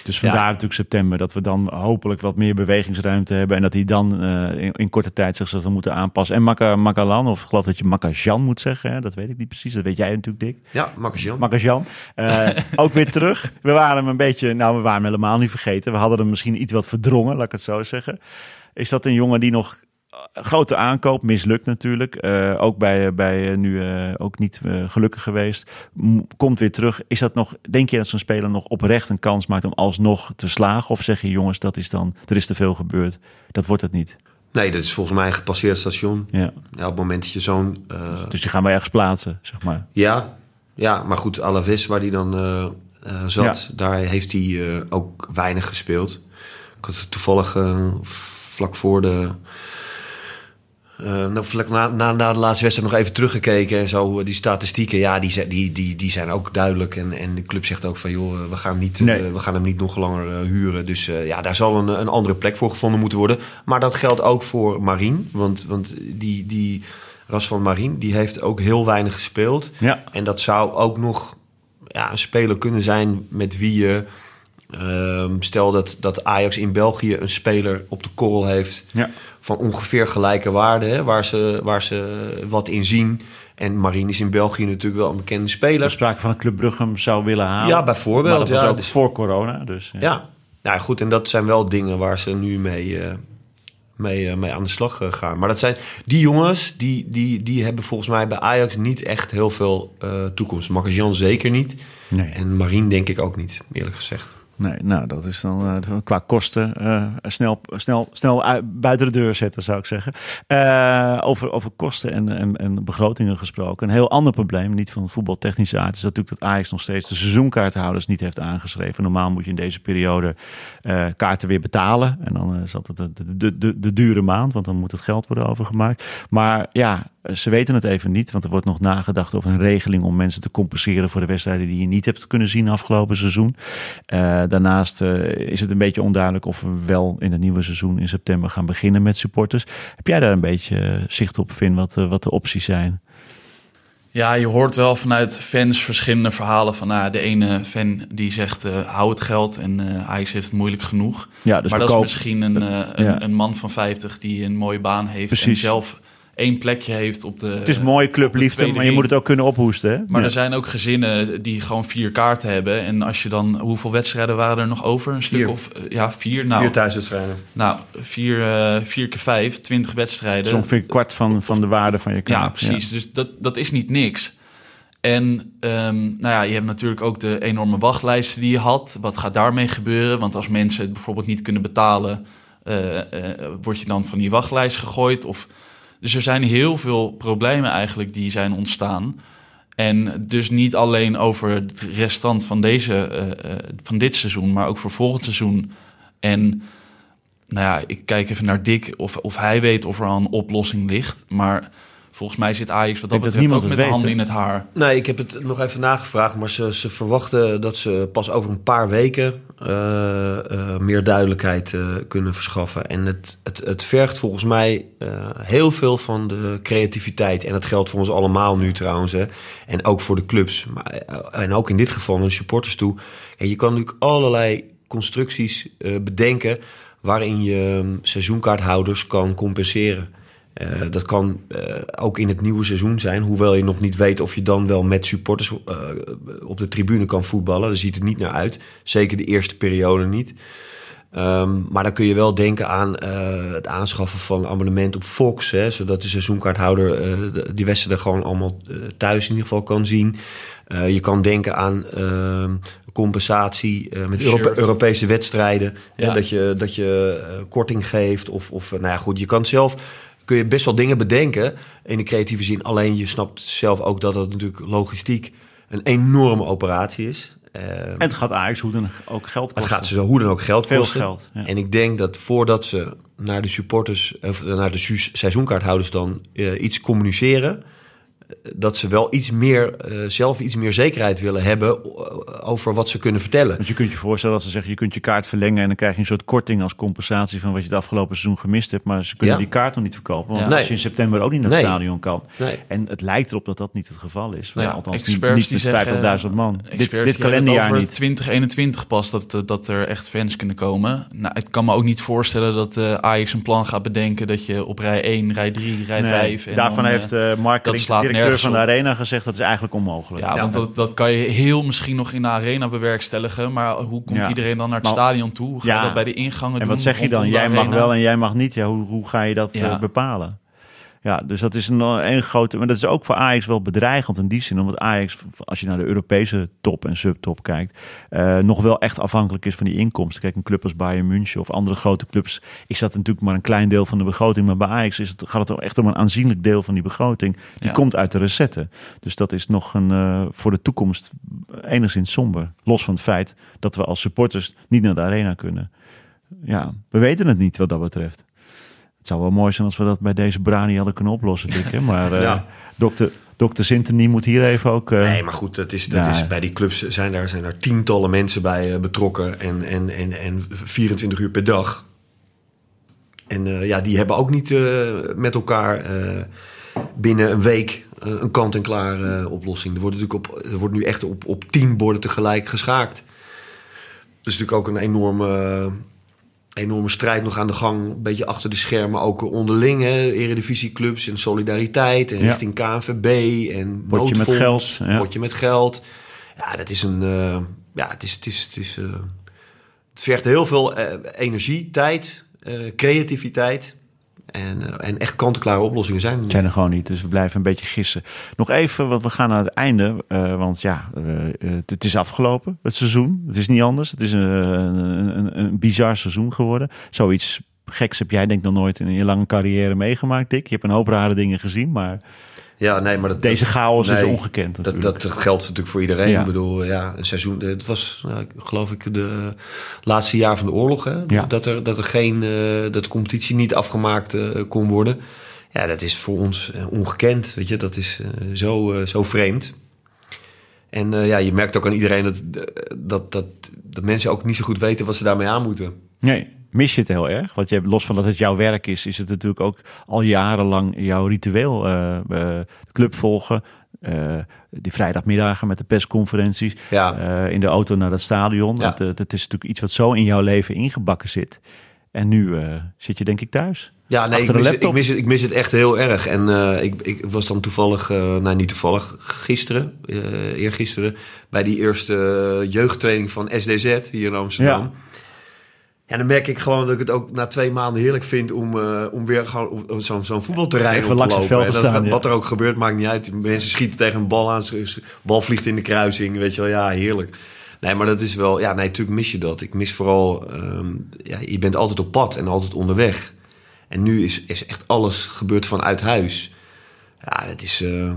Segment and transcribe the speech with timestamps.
[0.05, 0.45] Dus vandaar Ja.
[0.45, 4.63] natuurlijk september dat we dan hopelijk wat meer bewegingsruimte hebben en dat hij dan eh,
[4.63, 6.35] in, in korte tijd zich zal moeten aanpassen.
[6.35, 9.01] En Maka, Makalan, of ik geloof dat je Makajan moet zeggen, hè?
[9.01, 9.73] dat weet ik niet precies.
[9.73, 10.57] Dat weet jij natuurlijk, Dick.
[10.71, 11.39] ja, Marcus-Jan.
[11.39, 11.85] Makajan.
[12.15, 13.51] Eh, ook weer terug.
[13.61, 15.91] We waren hem een beetje, nou we waren hem helemaal niet vergeten.
[15.91, 18.19] We hadden hem misschien iets wat verdrongen, laat ik het zo zeggen.
[18.73, 19.79] Is dat een jongen die nog
[20.33, 22.15] grote aankoop, mislukt natuurlijk.
[22.15, 25.71] Eh, ook bij, bij eh, nu eh, ook niet eh, gelukkig geweest.
[25.93, 27.01] M- komt weer terug.
[27.07, 30.33] Is dat nog, denk je dat zo'n speler nog oprecht een kans maakt om alsnog
[30.35, 30.89] te slagen?
[30.89, 33.19] Of zeg je jongens, dat is dan, er is te veel gebeurd.
[33.51, 34.15] Dat wordt het niet.
[34.51, 36.27] Nee, dat is volgens mij een gepasseerd station.
[36.31, 36.39] Ja.
[36.71, 37.85] Ja, op het moment dat je zo'n...
[37.87, 39.85] eh, Dus die gaan we ergens plaatsen, zeg maar.
[39.91, 40.35] Ja,
[40.75, 42.63] ja, maar goed, Alaves waar hij dan eh,
[43.03, 44.41] eh, zat, daar heeft hij
[44.75, 46.21] eh, ook weinig gespeeld.
[46.77, 47.57] Ik had toevallig
[48.01, 49.29] vlak voor de
[51.01, 51.27] uh,
[51.69, 54.23] na, na, na, de laatste wedstrijd nog even teruggekeken en zo.
[54.23, 56.95] Die statistieken, ja, die, die, die, die zijn ook duidelijk.
[56.95, 59.21] En, en de club zegt ook van, joh, we gaan, niet, nee.
[59.21, 60.85] uh, we gaan hem niet nog langer uh, huren.
[60.85, 63.39] Dus ja, daar zal een, een andere plek voor gevonden moeten worden.
[63.65, 65.29] Maar dat geldt ook voor Marien.
[65.31, 66.83] Want, want die, die
[67.27, 69.71] Ras van Marien, die heeft ook heel weinig gespeeld.
[69.79, 70.03] Ja.
[70.11, 71.37] En dat zou ook nog
[71.87, 74.03] ja, een speler kunnen zijn met wie je
[74.71, 79.09] Um, stel dat, dat Ajax in België een speler op de korrel heeft ja.
[79.39, 83.21] van ongeveer gelijke waarde, hè, waar, ze, waar ze wat in zien.
[83.55, 85.81] En Marine is in België natuurlijk wel een bekende speler.
[85.81, 87.67] Er sprake van een Club Brugge zou willen halen.
[87.67, 88.37] Ja, bijvoorbeeld.
[88.37, 89.63] Maar dat was ja, ook dus, voor corona.
[89.65, 89.99] Dus, ja.
[89.99, 90.29] ja.
[90.61, 93.13] Nou goed, en dat zijn wel dingen waar ze nu mee, uh,
[93.95, 95.39] mee, uh, mee aan de slag uh, gaan.
[95.39, 95.75] Maar dat zijn
[96.05, 99.95] die jongens, die, die, die hebben volgens mij bij Ajax niet echt heel veel
[100.35, 100.69] toekomst.
[100.69, 101.83] Marcus zeker niet.
[102.07, 102.31] Nee.
[102.31, 104.35] En Marine denk ik ook niet, eerlijk gezegd.
[104.57, 109.35] Nee, nou, dat is dan uh, qua kosten uh, snel, snel, snel buiten de deur
[109.35, 110.13] zetten, zou ik zeggen.
[110.47, 113.87] Uh, over, over kosten en, en, en, begrotingen gesproken.
[113.87, 117.15] Een heel ander probleem, niet van voetbaltechnische aard, is natuurlijk dat Ajax nog steeds de
[117.15, 119.03] seizoenkaarthouders niet heeft aangeschreven.
[119.03, 120.35] Normaal moet je in deze periode
[121.15, 122.17] kaarten weer betalen.
[122.23, 125.47] En dan is dat de, de, de dure maand, want dan moet het geld worden
[125.47, 126.03] overgemaakt.
[126.29, 130.03] Maar ja, ze weten het even niet, want er wordt nog nagedacht over een regeling
[130.03, 133.55] om mensen te compenseren voor de wedstrijden die je niet hebt kunnen zien afgelopen seizoen.
[134.13, 137.99] Uh, daarnaast uh, is het een beetje onduidelijk of we wel in het nieuwe seizoen
[137.99, 139.65] in september gaan beginnen met supporters.
[139.95, 143.01] Heb jij daar een beetje zicht op, Vin, wat, wat de opties zijn?
[144.15, 148.65] Ja, je hoort wel vanuit fans verschillende verhalen van nou, de ene fan die zegt
[148.65, 151.29] uh, hou het geld en uh, Ajax heeft het moeilijk genoeg.
[151.41, 152.03] Ja, dus maar dat koop...
[152.03, 153.21] is misschien een, uh, een, ja.
[153.21, 155.47] een, man van 50 die een mooie baan heeft Precies.
[155.47, 155.99] en zelf
[156.35, 157.47] één plekje heeft op de.
[157.47, 159.91] Het is mooi clubliefde, maar je moet het ook kunnen ophoesten.
[159.91, 159.97] Hè?
[160.07, 160.25] Maar ja.
[160.25, 162.83] er zijn ook gezinnen die gewoon vier kaarten hebben.
[162.83, 165.13] En als je dan, hoeveel wedstrijden waren er nog over?
[165.13, 165.49] Een stuk vier.
[165.49, 166.45] of ja, vier.
[166.45, 167.35] Nou, vier thuiswedstrijden.
[167.51, 170.43] Nou, vier, uh, vier keer vijf, twintig wedstrijden.
[170.43, 172.59] Dat is ongeveer een kwart van, van de waarde van je kaart.
[172.59, 172.89] Ja, precies.
[172.89, 172.95] Ja.
[172.95, 174.33] Dus dat, dat is niet niks.
[175.01, 175.23] En
[175.59, 178.97] um, nou ja, je hebt natuurlijk ook de enorme wachtlijsten die je had.
[179.01, 180.19] Wat gaat daarmee gebeuren?
[180.19, 182.25] Want als mensen het bijvoorbeeld niet kunnen betalen,
[182.63, 183.01] uh, uh,
[183.61, 185.25] word je dan van die wachtlijst gegooid.
[185.25, 185.47] Of,
[186.05, 189.19] dus er zijn heel veel problemen eigenlijk die zijn ontstaan.
[189.75, 193.09] En dus niet alleen over het restant van, deze,
[193.83, 195.71] van dit seizoen, maar ook voor volgend seizoen.
[196.19, 196.61] En
[197.47, 200.31] nou ja, ik kijk even naar Dick of, of hij weet of er al een
[200.31, 201.25] oplossing ligt.
[201.27, 201.71] Maar
[202.15, 204.65] volgens mij zit Ajax wat dat dat betreft ook met de handen in het haar.
[204.73, 208.49] Nee, ik heb het nog even nagevraagd, maar ze, ze verwachten dat ze pas over
[208.49, 212.85] een paar weken uh, uh, meer duidelijkheid uh, kunnen verschaffen.
[212.85, 214.85] En het, het, het vergt volgens mij
[215.37, 217.43] heel veel van de creativiteit.
[217.43, 219.11] En dat geldt voor ons allemaal nu trouwens.
[219.11, 219.25] Hè.
[219.67, 220.65] En ook voor de clubs.
[220.73, 220.85] Maar,
[221.31, 222.95] en ook in dit geval naar de supporters toe.
[223.37, 225.69] En je kan natuurlijk allerlei constructies
[226.01, 226.59] bedenken
[227.01, 230.23] waarin je um, seizoenkaarthouders kan compenseren.
[230.61, 234.19] Uh, dat kan uh, ook in het nieuwe seizoen zijn, hoewel je nog niet weet
[234.19, 235.77] of je dan wel met supporters uh,
[236.45, 237.67] op de tribune kan voetballen.
[237.67, 238.59] Daar ziet het niet naar uit.
[238.83, 240.33] Zeker de eerste periode niet.
[241.17, 242.93] Um, maar dan kun je wel denken aan
[243.53, 248.57] het aanschaffen van een abonnement op Fox, hè, zodat de seizoenkaarthouder die wedstrijden gewoon allemaal
[248.97, 250.15] thuis in ieder geval kan zien.
[250.87, 252.53] je kan denken aan ehm,
[252.95, 255.73] compensatie uh, met Europe Europese wedstrijden.
[255.95, 256.07] Ja.
[256.07, 258.29] Hè, dat je, dat je uh, korting geeft.
[258.29, 259.75] Of, of nou ja, goed, je kan zelf
[260.25, 262.63] kun je best wel dingen bedenken in de creatieve zin.
[262.63, 265.31] Alleen je snapt zelf ook dat het natuurlijk logistiek
[265.69, 267.37] een enorme operatie is.
[267.55, 269.63] Uh, en het gaat Ajax hoe dan ook geld kosten.
[269.63, 270.99] Het gaat ze hoe dan ook geld Veel kosten.
[270.99, 271.29] geld.
[271.33, 271.45] Ja.
[271.45, 276.61] En ik denk dat voordat ze naar de supporters, of naar de seizoenkaarthouders dan uh,
[276.61, 277.63] iets communiceren,
[278.55, 281.79] dat ze wel iets meer, uh, zelf iets meer zekerheid willen hebben
[282.43, 283.55] over wat ze kunnen vertellen.
[283.55, 285.75] Want je kunt je voorstellen dat ze zeggen, je kunt je kaart verlengen en dan
[285.75, 288.83] krijg je een soort korting als compensatie van wat je het afgelopen seizoen gemist hebt.
[288.85, 289.41] Maar ze kunnen Ja.
[289.41, 290.55] die kaart nog niet verkopen, want Ja.
[290.57, 291.69] als je in september ook niet naar het Nee.
[291.69, 292.23] stadion kan.
[292.37, 292.59] Nee.
[292.67, 294.51] En het lijkt erop dat dat niet het geval is.
[294.55, 296.53] Ja, althans niet, experts niet die met zeggen- 50.000 man.
[296.63, 297.93] Dit, Experts dit het kalenderjaar niet.
[297.93, 301.07] 2021 pas dat, eh, dat er echt fans kunnen komen.
[301.11, 304.45] Nou, ik kan me ook niet voorstellen dat uh, Ajax een plan gaat bedenken dat
[304.45, 306.45] je op rij 1, rij 3, rij Nee, 5...
[306.47, 308.57] En daarvan dan, heeft eh, uh, Mark, dat slaat directeur van de.
[308.57, 310.25] Arena, gezegd dat is eigenlijk onmogelijk.
[310.25, 313.53] ja, want dat, dat kan je heel misschien nog in de arena bewerkstelligen.
[313.53, 314.27] Maar hoe komt Ja.
[314.27, 315.49] iedereen dan naar het Maar- stadion toe?
[315.49, 316.67] Hoe ga je dat bij de ingangen En doen?
[316.75, 317.29] wat zeg je dan?
[317.29, 318.53] Jij mag wel en jij mag niet.
[318.53, 319.69] Ja, hoe, hoe ga je dat Ja.
[319.71, 320.39] eh, bepalen?
[321.05, 322.57] Ja, dus dat is een, een grote.
[322.57, 324.59] Maar dat is ook voor Ajax wel bedreigend in die zin.
[324.59, 328.99] Omdat Ajax, als je naar de Europese top en subtop kijkt, eh, nog wel echt
[328.99, 330.21] afhankelijk is van die inkomsten.
[330.21, 333.41] Kijk, een club als Bayern München of andere grote clubs, is dat natuurlijk maar een
[333.41, 334.45] klein deel van de begroting.
[334.45, 337.33] Maar bij Ajax is het, gaat het echt om een aanzienlijk deel van die begroting.
[337.35, 337.71] Die Ja.
[337.71, 338.71] komt uit de recetten.
[338.99, 341.11] Dus dat is nog een, eh, voor de toekomst
[341.61, 342.51] enigszins somber.
[342.63, 345.71] Los van het feit dat we als supporters niet naar de arena kunnen.
[346.43, 348.25] ja, we weten het niet wat dat betreft.
[349.05, 351.81] Het zou wel mooi zijn als we dat bij deze Brani hadden kunnen oplossen, Dikke.
[351.81, 352.45] Maar uh, Ja.
[352.75, 354.91] dokter, dokter Sintony moet hier even ook...
[354.91, 356.11] eh, Nee, maar goed, dat is, dat Ja.
[356.11, 359.39] is, bij die clubs zijn daar, zijn daar tientallen mensen bij eh, betrokken.
[359.39, 361.85] En, en, en, en 24 uur per dag.
[363.27, 366.21] En eh, ja, die hebben ook niet eh, met elkaar eh,
[366.95, 369.75] binnen een week eh, een kant-en-klaar eh, oplossing.
[369.75, 372.95] Er wordt, natuurlijk op, er wordt nu echt op, op tien borden tegelijk geschaakt.
[374.21, 375.71] Dat is natuurlijk ook een enorme,
[376.55, 377.87] enorme strijd nog aan de gang.
[377.89, 379.81] Een beetje achter de schermen, ook onderling.
[379.81, 382.11] Hè, eredivisieclubs en solidariteit.
[382.11, 382.25] En Ja.
[382.25, 383.05] richting KNVB
[383.51, 384.97] en Potje met geld, ja.
[384.97, 385.83] Potje met geld.
[386.37, 387.03] Ja, dat is een...
[387.03, 387.41] eh,
[387.75, 388.13] ja, het is...
[388.13, 388.83] Het, is, het, is, eh,
[389.93, 392.25] het vergt heel veel eh, energie, tijd,
[392.75, 393.75] creativiteit.
[394.25, 396.31] En, eh, en echt kant-en-klare oplossingen zijn er niet.
[396.31, 398.03] zijn er gewoon niet, dus we blijven een beetje gissen.
[398.35, 400.03] Nog even, want we gaan naar het einde.
[400.07, 403.23] eh, want ja, eh, het is afgelopen, het seizoen.
[403.27, 403.91] Het is niet anders.
[403.91, 406.69] Het is een, een, een bizar seizoen geworden.
[406.89, 410.43] Zoiets geks heb jij denk ik nog nooit in je lange carrière meegemaakt, Dick.
[410.43, 411.99] Je hebt een hoop rare dingen gezien, maar
[412.57, 416.09] Ja, nee, maar dat, deze chaos is ongekend Dat, dat geldt natuurlijk voor iedereen.
[416.09, 416.19] Ja.
[416.19, 417.39] Ik bedoel, ja, een seizoen.
[417.39, 419.33] Het was, nou, geloof ik, de
[419.83, 420.83] laatste jaar van de oorlog.
[420.83, 421.01] Hè?
[421.07, 421.25] Ja.
[421.25, 422.23] Dat, er, dat er geen.
[422.23, 424.99] eh, dat de competitie niet afgemaakt eh, kon worden.
[425.51, 427.33] Ja, dat is voor ons eh, ongekend.
[427.33, 427.99] Weet je, dat is
[428.33, 429.53] zo, zo vreemd.
[430.69, 432.21] En ja, je merkt ook aan iedereen dat,
[432.77, 433.25] dat, dat,
[433.63, 435.73] dat mensen ook niet zo goed weten wat ze daarmee aan moeten.
[435.99, 437.33] Nee, mis je het heel erg?
[437.33, 440.01] Want je hebt, los van dat het jouw werk is, is het natuurlijk ook al
[440.01, 441.61] jarenlang jouw ritueel.
[441.61, 443.43] de club volgen,
[443.81, 444.17] eh,
[444.49, 447.25] die vrijdagmiddagen met de persconferenties, Ja.
[447.27, 448.55] in de auto naar het stadion.
[448.55, 448.71] Ja.
[448.71, 451.39] Dat, dat is natuurlijk iets wat zo in jouw leven ingebakken zit.
[451.91, 452.35] En nu
[452.77, 453.73] zit je denk ik thuis.
[453.87, 456.07] Ja, nee, ik mis, het, ik, mis het, ik mis het echt heel erg.
[456.07, 456.29] En
[456.63, 460.95] ik, ik was dan toevallig, nou niet toevallig, gisteren, eh eergisteren,
[461.29, 464.61] bij die eerste jeugdtraining van SDZ hier in Amsterdam.
[464.61, 464.71] Ja.
[465.87, 465.97] Ja.
[465.97, 468.85] dan merk ik gewoon dat ik het ook na twee maanden heerlijk vind om, eh,
[468.91, 471.37] om weer gewoon op- zo'n zo'n voetbalterrein Even op te langs het lopen.
[471.43, 471.89] veld te dat- staan, ja.
[471.89, 473.11] Wat er ook gebeurt, maakt niet uit.
[473.11, 474.43] Mensen schieten tegen een bal aan,
[475.01, 476.49] bal vliegt in de kruising, weet je wel.
[476.49, 477.17] Ja, heerlijk.
[477.59, 479.41] Nee, maar dat is wel, ja, nee, natuurlijk mis je dat.
[479.41, 483.13] Ik mis vooral, ehm, ja, je bent altijd op pad en altijd onderweg.
[483.67, 486.33] En nu is, is echt alles gebeurd vanuit huis.
[487.01, 487.93] Ja, dat is eh,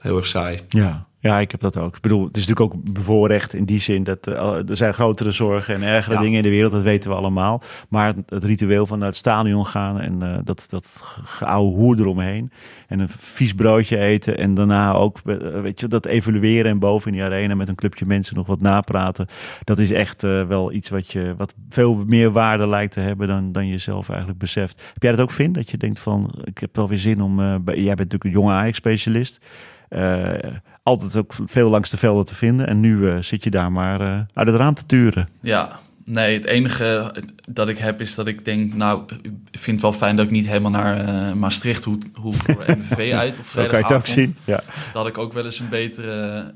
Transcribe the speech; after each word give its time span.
heel 0.00 0.16
erg 0.16 0.26
saai. 0.26 0.60
Ja. 0.68 1.06
Ja, 1.26 1.38
ik 1.40 1.50
heb 1.50 1.60
dat 1.60 1.76
ook. 1.76 1.96
Ik 1.96 2.02
bedoel, 2.02 2.24
het 2.26 2.36
is 2.36 2.46
natuurlijk 2.46 2.74
ook 2.76 2.92
bevoorrecht 2.92 3.54
in 3.54 3.64
die 3.64 3.80
zin 3.80 4.04
dat 4.04 4.26
eh, 4.26 4.68
er 4.68 4.76
zijn 4.76 4.92
grotere 4.94 5.30
zorgen 5.30 5.74
en 5.74 5.82
ergere 5.82 6.14
Ja. 6.14 6.20
dingen 6.20 6.36
in 6.36 6.42
de 6.42 6.48
wereld, 6.48 6.72
dat 6.72 6.82
weten 6.82 7.10
we 7.10 7.16
allemaal. 7.16 7.62
Maar 7.88 8.06
het, 8.06 8.30
het 8.30 8.44
ritueel 8.44 8.86
van 8.86 8.98
naar 8.98 9.08
het 9.08 9.16
stadion 9.16 9.66
gaan 9.66 10.00
en 10.00 10.22
eh, 10.22 10.38
dat, 10.44 10.66
dat 10.68 11.00
geouwe 11.24 11.72
hoer 11.74 11.98
eromheen 12.00 12.50
en 12.88 12.98
een 13.00 13.08
vies 13.08 13.54
broodje 13.54 13.98
eten 13.98 14.38
en 14.38 14.54
daarna 14.54 14.92
ook, 14.92 15.18
eh, 15.26 15.36
weet 15.60 15.80
je, 15.80 15.88
dat 15.88 16.06
evalueren 16.06 16.70
en 16.70 16.78
boven 16.78 17.10
in 17.10 17.16
die 17.16 17.26
arena 17.26 17.54
met 17.54 17.68
een 17.68 17.74
clubje 17.74 18.06
mensen 18.06 18.36
nog 18.36 18.46
wat 18.46 18.60
napraten. 18.60 19.26
Dat 19.64 19.78
is 19.78 19.90
echt 19.90 20.22
wel 20.22 20.72
iets 20.72 20.88
wat 20.88 21.12
je, 21.12 21.34
wat 21.36 21.54
veel 21.68 22.04
meer 22.06 22.30
waarde 22.30 22.66
lijkt 22.66 22.92
te 22.92 23.00
hebben 23.00 23.28
dan, 23.28 23.52
dan 23.52 23.66
je 23.66 23.78
zelf 23.78 24.08
eigenlijk 24.08 24.38
beseft. 24.38 24.82
Heb 24.92 25.02
jij 25.02 25.10
dat 25.10 25.20
ook, 25.20 25.30
Vin? 25.30 25.52
Dat 25.52 25.70
je 25.70 25.76
denkt 25.76 25.98
van, 26.00 26.34
ik 26.44 26.58
heb 26.58 26.76
wel 26.76 26.88
weer 26.88 26.98
zin 26.98 27.22
om, 27.22 27.36
bij- 27.36 27.74
jij 27.76 27.94
bent 27.94 27.98
natuurlijk 27.98 28.24
een 28.24 28.30
jonge 28.30 28.52
Ajax-specialist. 28.52 29.40
Altijd 30.86 31.16
ook 31.16 31.32
veel 31.46 31.68
langs 31.70 31.90
de 31.90 31.96
velden 31.96 32.24
te 32.26 32.34
vinden. 32.34 32.66
En 32.66 32.80
nu 32.80 33.08
eh, 33.10 33.16
zit 33.20 33.44
je 33.44 33.50
daar 33.50 33.72
maar 33.72 34.00
eh, 34.00 34.20
uit 34.34 34.46
het 34.46 34.56
raam 34.56 34.74
te 34.74 34.86
turen. 34.86 35.28
Ja, 35.40 35.80
nee, 36.04 36.34
het 36.34 36.44
enige 36.44 37.14
dat 37.48 37.68
ik 37.68 37.78
heb 37.78 38.00
is 38.00 38.14
dat 38.14 38.26
ik 38.26 38.44
denk, 38.44 38.74
nou, 38.74 39.02
ik 39.50 39.58
vind 39.58 39.76
het 39.76 39.80
wel 39.80 39.92
fijn 39.92 40.16
dat 40.16 40.24
ik 40.24 40.30
niet 40.30 40.46
helemaal 40.46 40.70
naar 40.70 41.00
eh, 41.00 41.32
Maastricht 41.32 41.84
hoef, 41.84 41.96
hoef 42.14 42.36
voor 42.36 42.64
MVV 42.78 43.12
uit 43.12 43.38
op 43.38 43.46
Zo 43.46 43.66
kan 43.66 43.78
je 43.78 43.84
het 43.84 43.92
ook 43.92 44.06
vrijdagavond. 44.06 44.08
zien. 44.08 44.36
Ja. 44.44 44.56
Dat 44.92 45.02
had 45.02 45.06
ik 45.06 45.18
ook 45.18 45.32
wel 45.32 45.44
eens 45.44 45.58
een 45.58 45.68
betere... 45.68 46.52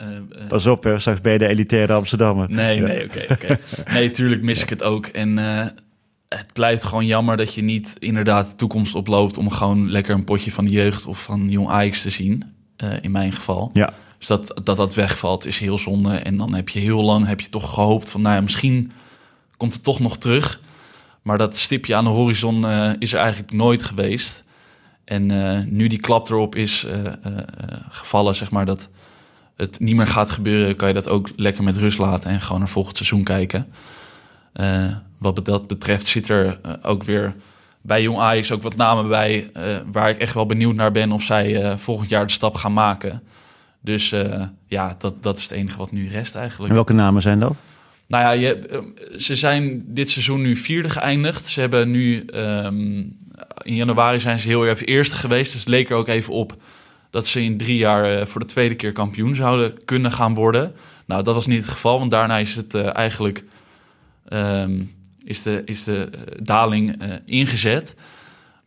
Pas 0.48 0.66
op, 0.66 0.84
hè, 0.84 0.98
straks 0.98 1.20
ben 1.20 1.32
je 1.32 1.38
de 1.38 1.46
elitaire 1.48 1.92
Amsterdammer. 1.92 2.50
Nee, 2.50 2.80
Ja. 2.80 2.86
nee, 2.86 3.04
oké, 3.04 3.24
oké. 3.30 3.58
Nee, 3.92 4.10
tuurlijk 4.10 4.42
mis 4.42 4.62
ik 4.62 4.68
het 4.68 4.82
ook. 4.82 5.06
En 5.06 5.36
het 6.28 6.52
blijft 6.52 6.84
gewoon 6.84 7.06
jammer 7.06 7.36
dat 7.36 7.54
je 7.54 7.62
niet 7.62 7.94
inderdaad 7.98 8.50
de 8.50 8.56
toekomst 8.56 8.94
oploopt... 8.94 9.38
om 9.38 9.50
gewoon 9.50 9.90
lekker 9.90 10.14
een 10.14 10.24
potje 10.24 10.50
van 10.52 10.64
de 10.64 10.70
jeugd 10.70 11.06
of 11.06 11.22
van 11.22 11.48
Jong 11.48 11.68
Ajax 11.68 12.02
te 12.02 12.10
zien. 12.10 12.44
in 13.00 13.10
mijn 13.10 13.32
geval. 13.32 13.70
Ja, 13.72 13.92
Dus 14.20 14.28
dat, 14.28 14.60
dat 14.64 14.76
dat 14.76 14.94
wegvalt 14.94 15.46
is 15.46 15.58
heel 15.58 15.78
zonde. 15.78 16.16
En 16.16 16.36
dan 16.36 16.54
heb 16.54 16.68
je 16.68 16.78
heel 16.78 17.02
lang 17.02 17.26
heb 17.26 17.40
je 17.40 17.48
toch 17.48 17.74
gehoopt 17.74 18.10
van... 18.10 18.22
nou 18.22 18.34
ja, 18.34 18.40
misschien 18.40 18.92
komt 19.56 19.72
het 19.72 19.82
toch 19.82 20.00
nog 20.00 20.18
terug. 20.18 20.60
Maar 21.22 21.38
dat 21.38 21.56
stipje 21.56 21.94
aan 21.94 22.04
de 22.04 22.10
horizon 22.10 22.66
eh, 22.66 22.90
is 22.98 23.12
er 23.12 23.18
eigenlijk 23.18 23.52
nooit 23.52 23.82
geweest. 23.82 24.44
En 25.04 25.30
eh, 25.30 25.64
nu 25.64 25.86
die 25.86 26.00
klap 26.00 26.28
erop 26.28 26.54
is 26.56 26.84
eh, 26.84 26.98
gevallen, 27.88 28.34
zeg 28.34 28.50
maar... 28.50 28.66
dat 28.66 28.88
het 29.56 29.80
niet 29.80 29.96
meer 29.96 30.06
gaat 30.06 30.30
gebeuren... 30.30 30.76
kan 30.76 30.88
je 30.88 30.94
dat 30.94 31.08
ook 31.08 31.30
lekker 31.36 31.64
met 31.64 31.76
rust 31.76 31.98
laten... 31.98 32.30
en 32.30 32.40
gewoon 32.40 32.58
naar 32.58 32.68
volgend 32.68 32.96
seizoen 32.96 33.24
kijken. 33.24 33.72
Wat 35.18 35.44
dat 35.44 35.66
betreft 35.66 36.06
zit 36.06 36.28
er 36.28 36.60
ook 36.82 37.02
weer 37.02 37.34
bij 37.80 38.02
Jong 38.02 38.18
Ajax 38.18 38.52
ook 38.52 38.62
wat 38.62 38.76
namen 38.76 39.08
bij... 39.08 39.50
waar 39.92 40.10
ik 40.10 40.18
echt 40.18 40.34
wel 40.34 40.46
benieuwd 40.46 40.74
naar 40.74 40.90
ben... 40.90 41.12
of 41.12 41.22
zij 41.22 41.78
volgend 41.78 42.08
jaar 42.08 42.26
de 42.26 42.32
stap 42.32 42.54
gaan 42.54 42.72
maken... 42.72 43.22
Dus 43.80 44.12
eh, 44.12 44.42
ja, 44.66 44.94
dat, 44.98 45.22
dat 45.22 45.36
is 45.36 45.42
het 45.42 45.52
enige 45.52 45.78
wat 45.78 45.92
nu 45.92 46.08
rest 46.08 46.34
eigenlijk. 46.34 46.68
en 46.68 46.74
welke 46.74 46.92
namen 46.92 47.22
zijn 47.22 47.40
dat? 47.40 47.54
Nou 48.06 48.24
ja, 48.24 48.30
je, 48.30 48.58
eh, 48.58 48.78
ze 49.18 49.34
zijn 49.34 49.82
dit 49.86 50.10
seizoen 50.10 50.40
nu 50.40 50.56
vierde 50.56 50.88
geëindigd. 50.88 51.46
Ze 51.46 51.60
hebben 51.60 51.90
nu 51.90 52.24
ehm, 52.24 52.98
in 53.62 53.74
januari 53.74 54.20
zijn 54.20 54.38
ze 54.38 54.48
heel 54.48 54.66
even 54.66 54.86
eerste 54.86 55.14
geweest. 55.14 55.52
Dus 55.52 55.60
het 55.60 55.68
leek 55.68 55.90
er 55.90 55.96
ook 55.96 56.08
even 56.08 56.32
op 56.32 56.56
dat 57.10 57.26
ze 57.26 57.42
in 57.42 57.56
drie 57.56 57.76
jaar 57.76 58.04
eh, 58.04 58.26
voor 58.26 58.40
de 58.40 58.46
tweede 58.46 58.74
keer 58.74 58.92
kampioen 58.92 59.34
zouden 59.34 59.84
kunnen 59.84 60.12
gaan 60.12 60.34
worden. 60.34 60.72
Nou, 61.06 61.22
dat 61.22 61.34
was 61.34 61.46
niet 61.46 61.62
het 61.62 61.70
geval, 61.70 61.98
want 61.98 62.10
daarna 62.10 62.38
is 62.38 62.54
het 62.54 62.74
eigenlijk 62.74 63.44
ehm, 64.28 64.82
is 65.24 65.42
de, 65.42 65.62
is 65.64 65.84
de 65.84 66.10
daling 66.42 67.02
ingezet. 67.24 67.94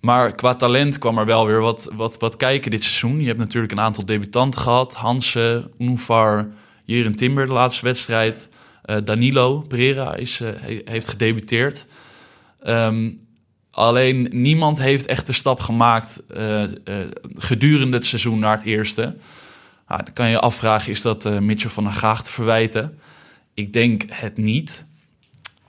Maar 0.03 0.35
qua 0.35 0.55
talent 0.55 0.97
kwam 0.97 1.17
er 1.17 1.25
wel 1.25 1.45
weer 1.45 1.59
wat, 1.61 1.89
wat, 1.93 2.19
wat 2.19 2.37
kijken 2.37 2.71
dit 2.71 2.83
seizoen. 2.83 3.19
Je 3.19 3.27
hebt 3.27 3.39
natuurlijk 3.39 3.71
een 3.71 3.79
aantal 3.79 4.05
debutanten 4.05 4.59
gehad. 4.59 4.93
Hansen, 4.93 5.71
Unvar, 5.79 6.47
Jeren 6.85 7.15
Timber 7.15 7.45
de 7.45 7.53
laatste 7.53 7.85
wedstrijd. 7.85 8.49
Eh, 8.81 8.97
Danilo 9.03 9.61
Pereira 9.67 10.15
is, 10.15 10.39
eh, 10.41 10.49
he- 10.55 10.81
heeft 10.85 11.07
gedebuteerd. 11.07 11.85
Ehm, 12.63 13.11
alleen 13.71 14.27
niemand 14.31 14.79
heeft 14.79 15.05
echt 15.05 15.27
de 15.27 15.33
stap 15.33 15.59
gemaakt 15.59 16.21
eh, 16.27 16.63
gedurende 17.35 17.97
het 17.97 18.05
seizoen 18.05 18.39
naar 18.39 18.57
het 18.57 18.65
eerste. 18.65 19.01
Nou, 19.87 20.03
dan 20.03 20.13
kan 20.13 20.29
je 20.29 20.39
afvragen, 20.39 20.91
is 20.91 21.01
dat 21.01 21.39
Mitchell 21.41 21.69
van 21.69 21.83
der 21.83 21.93
Graag 21.93 22.23
te 22.23 22.31
verwijten? 22.31 22.99
Ik 23.53 23.73
denk 23.73 24.03
het 24.09 24.37
niet. 24.37 24.85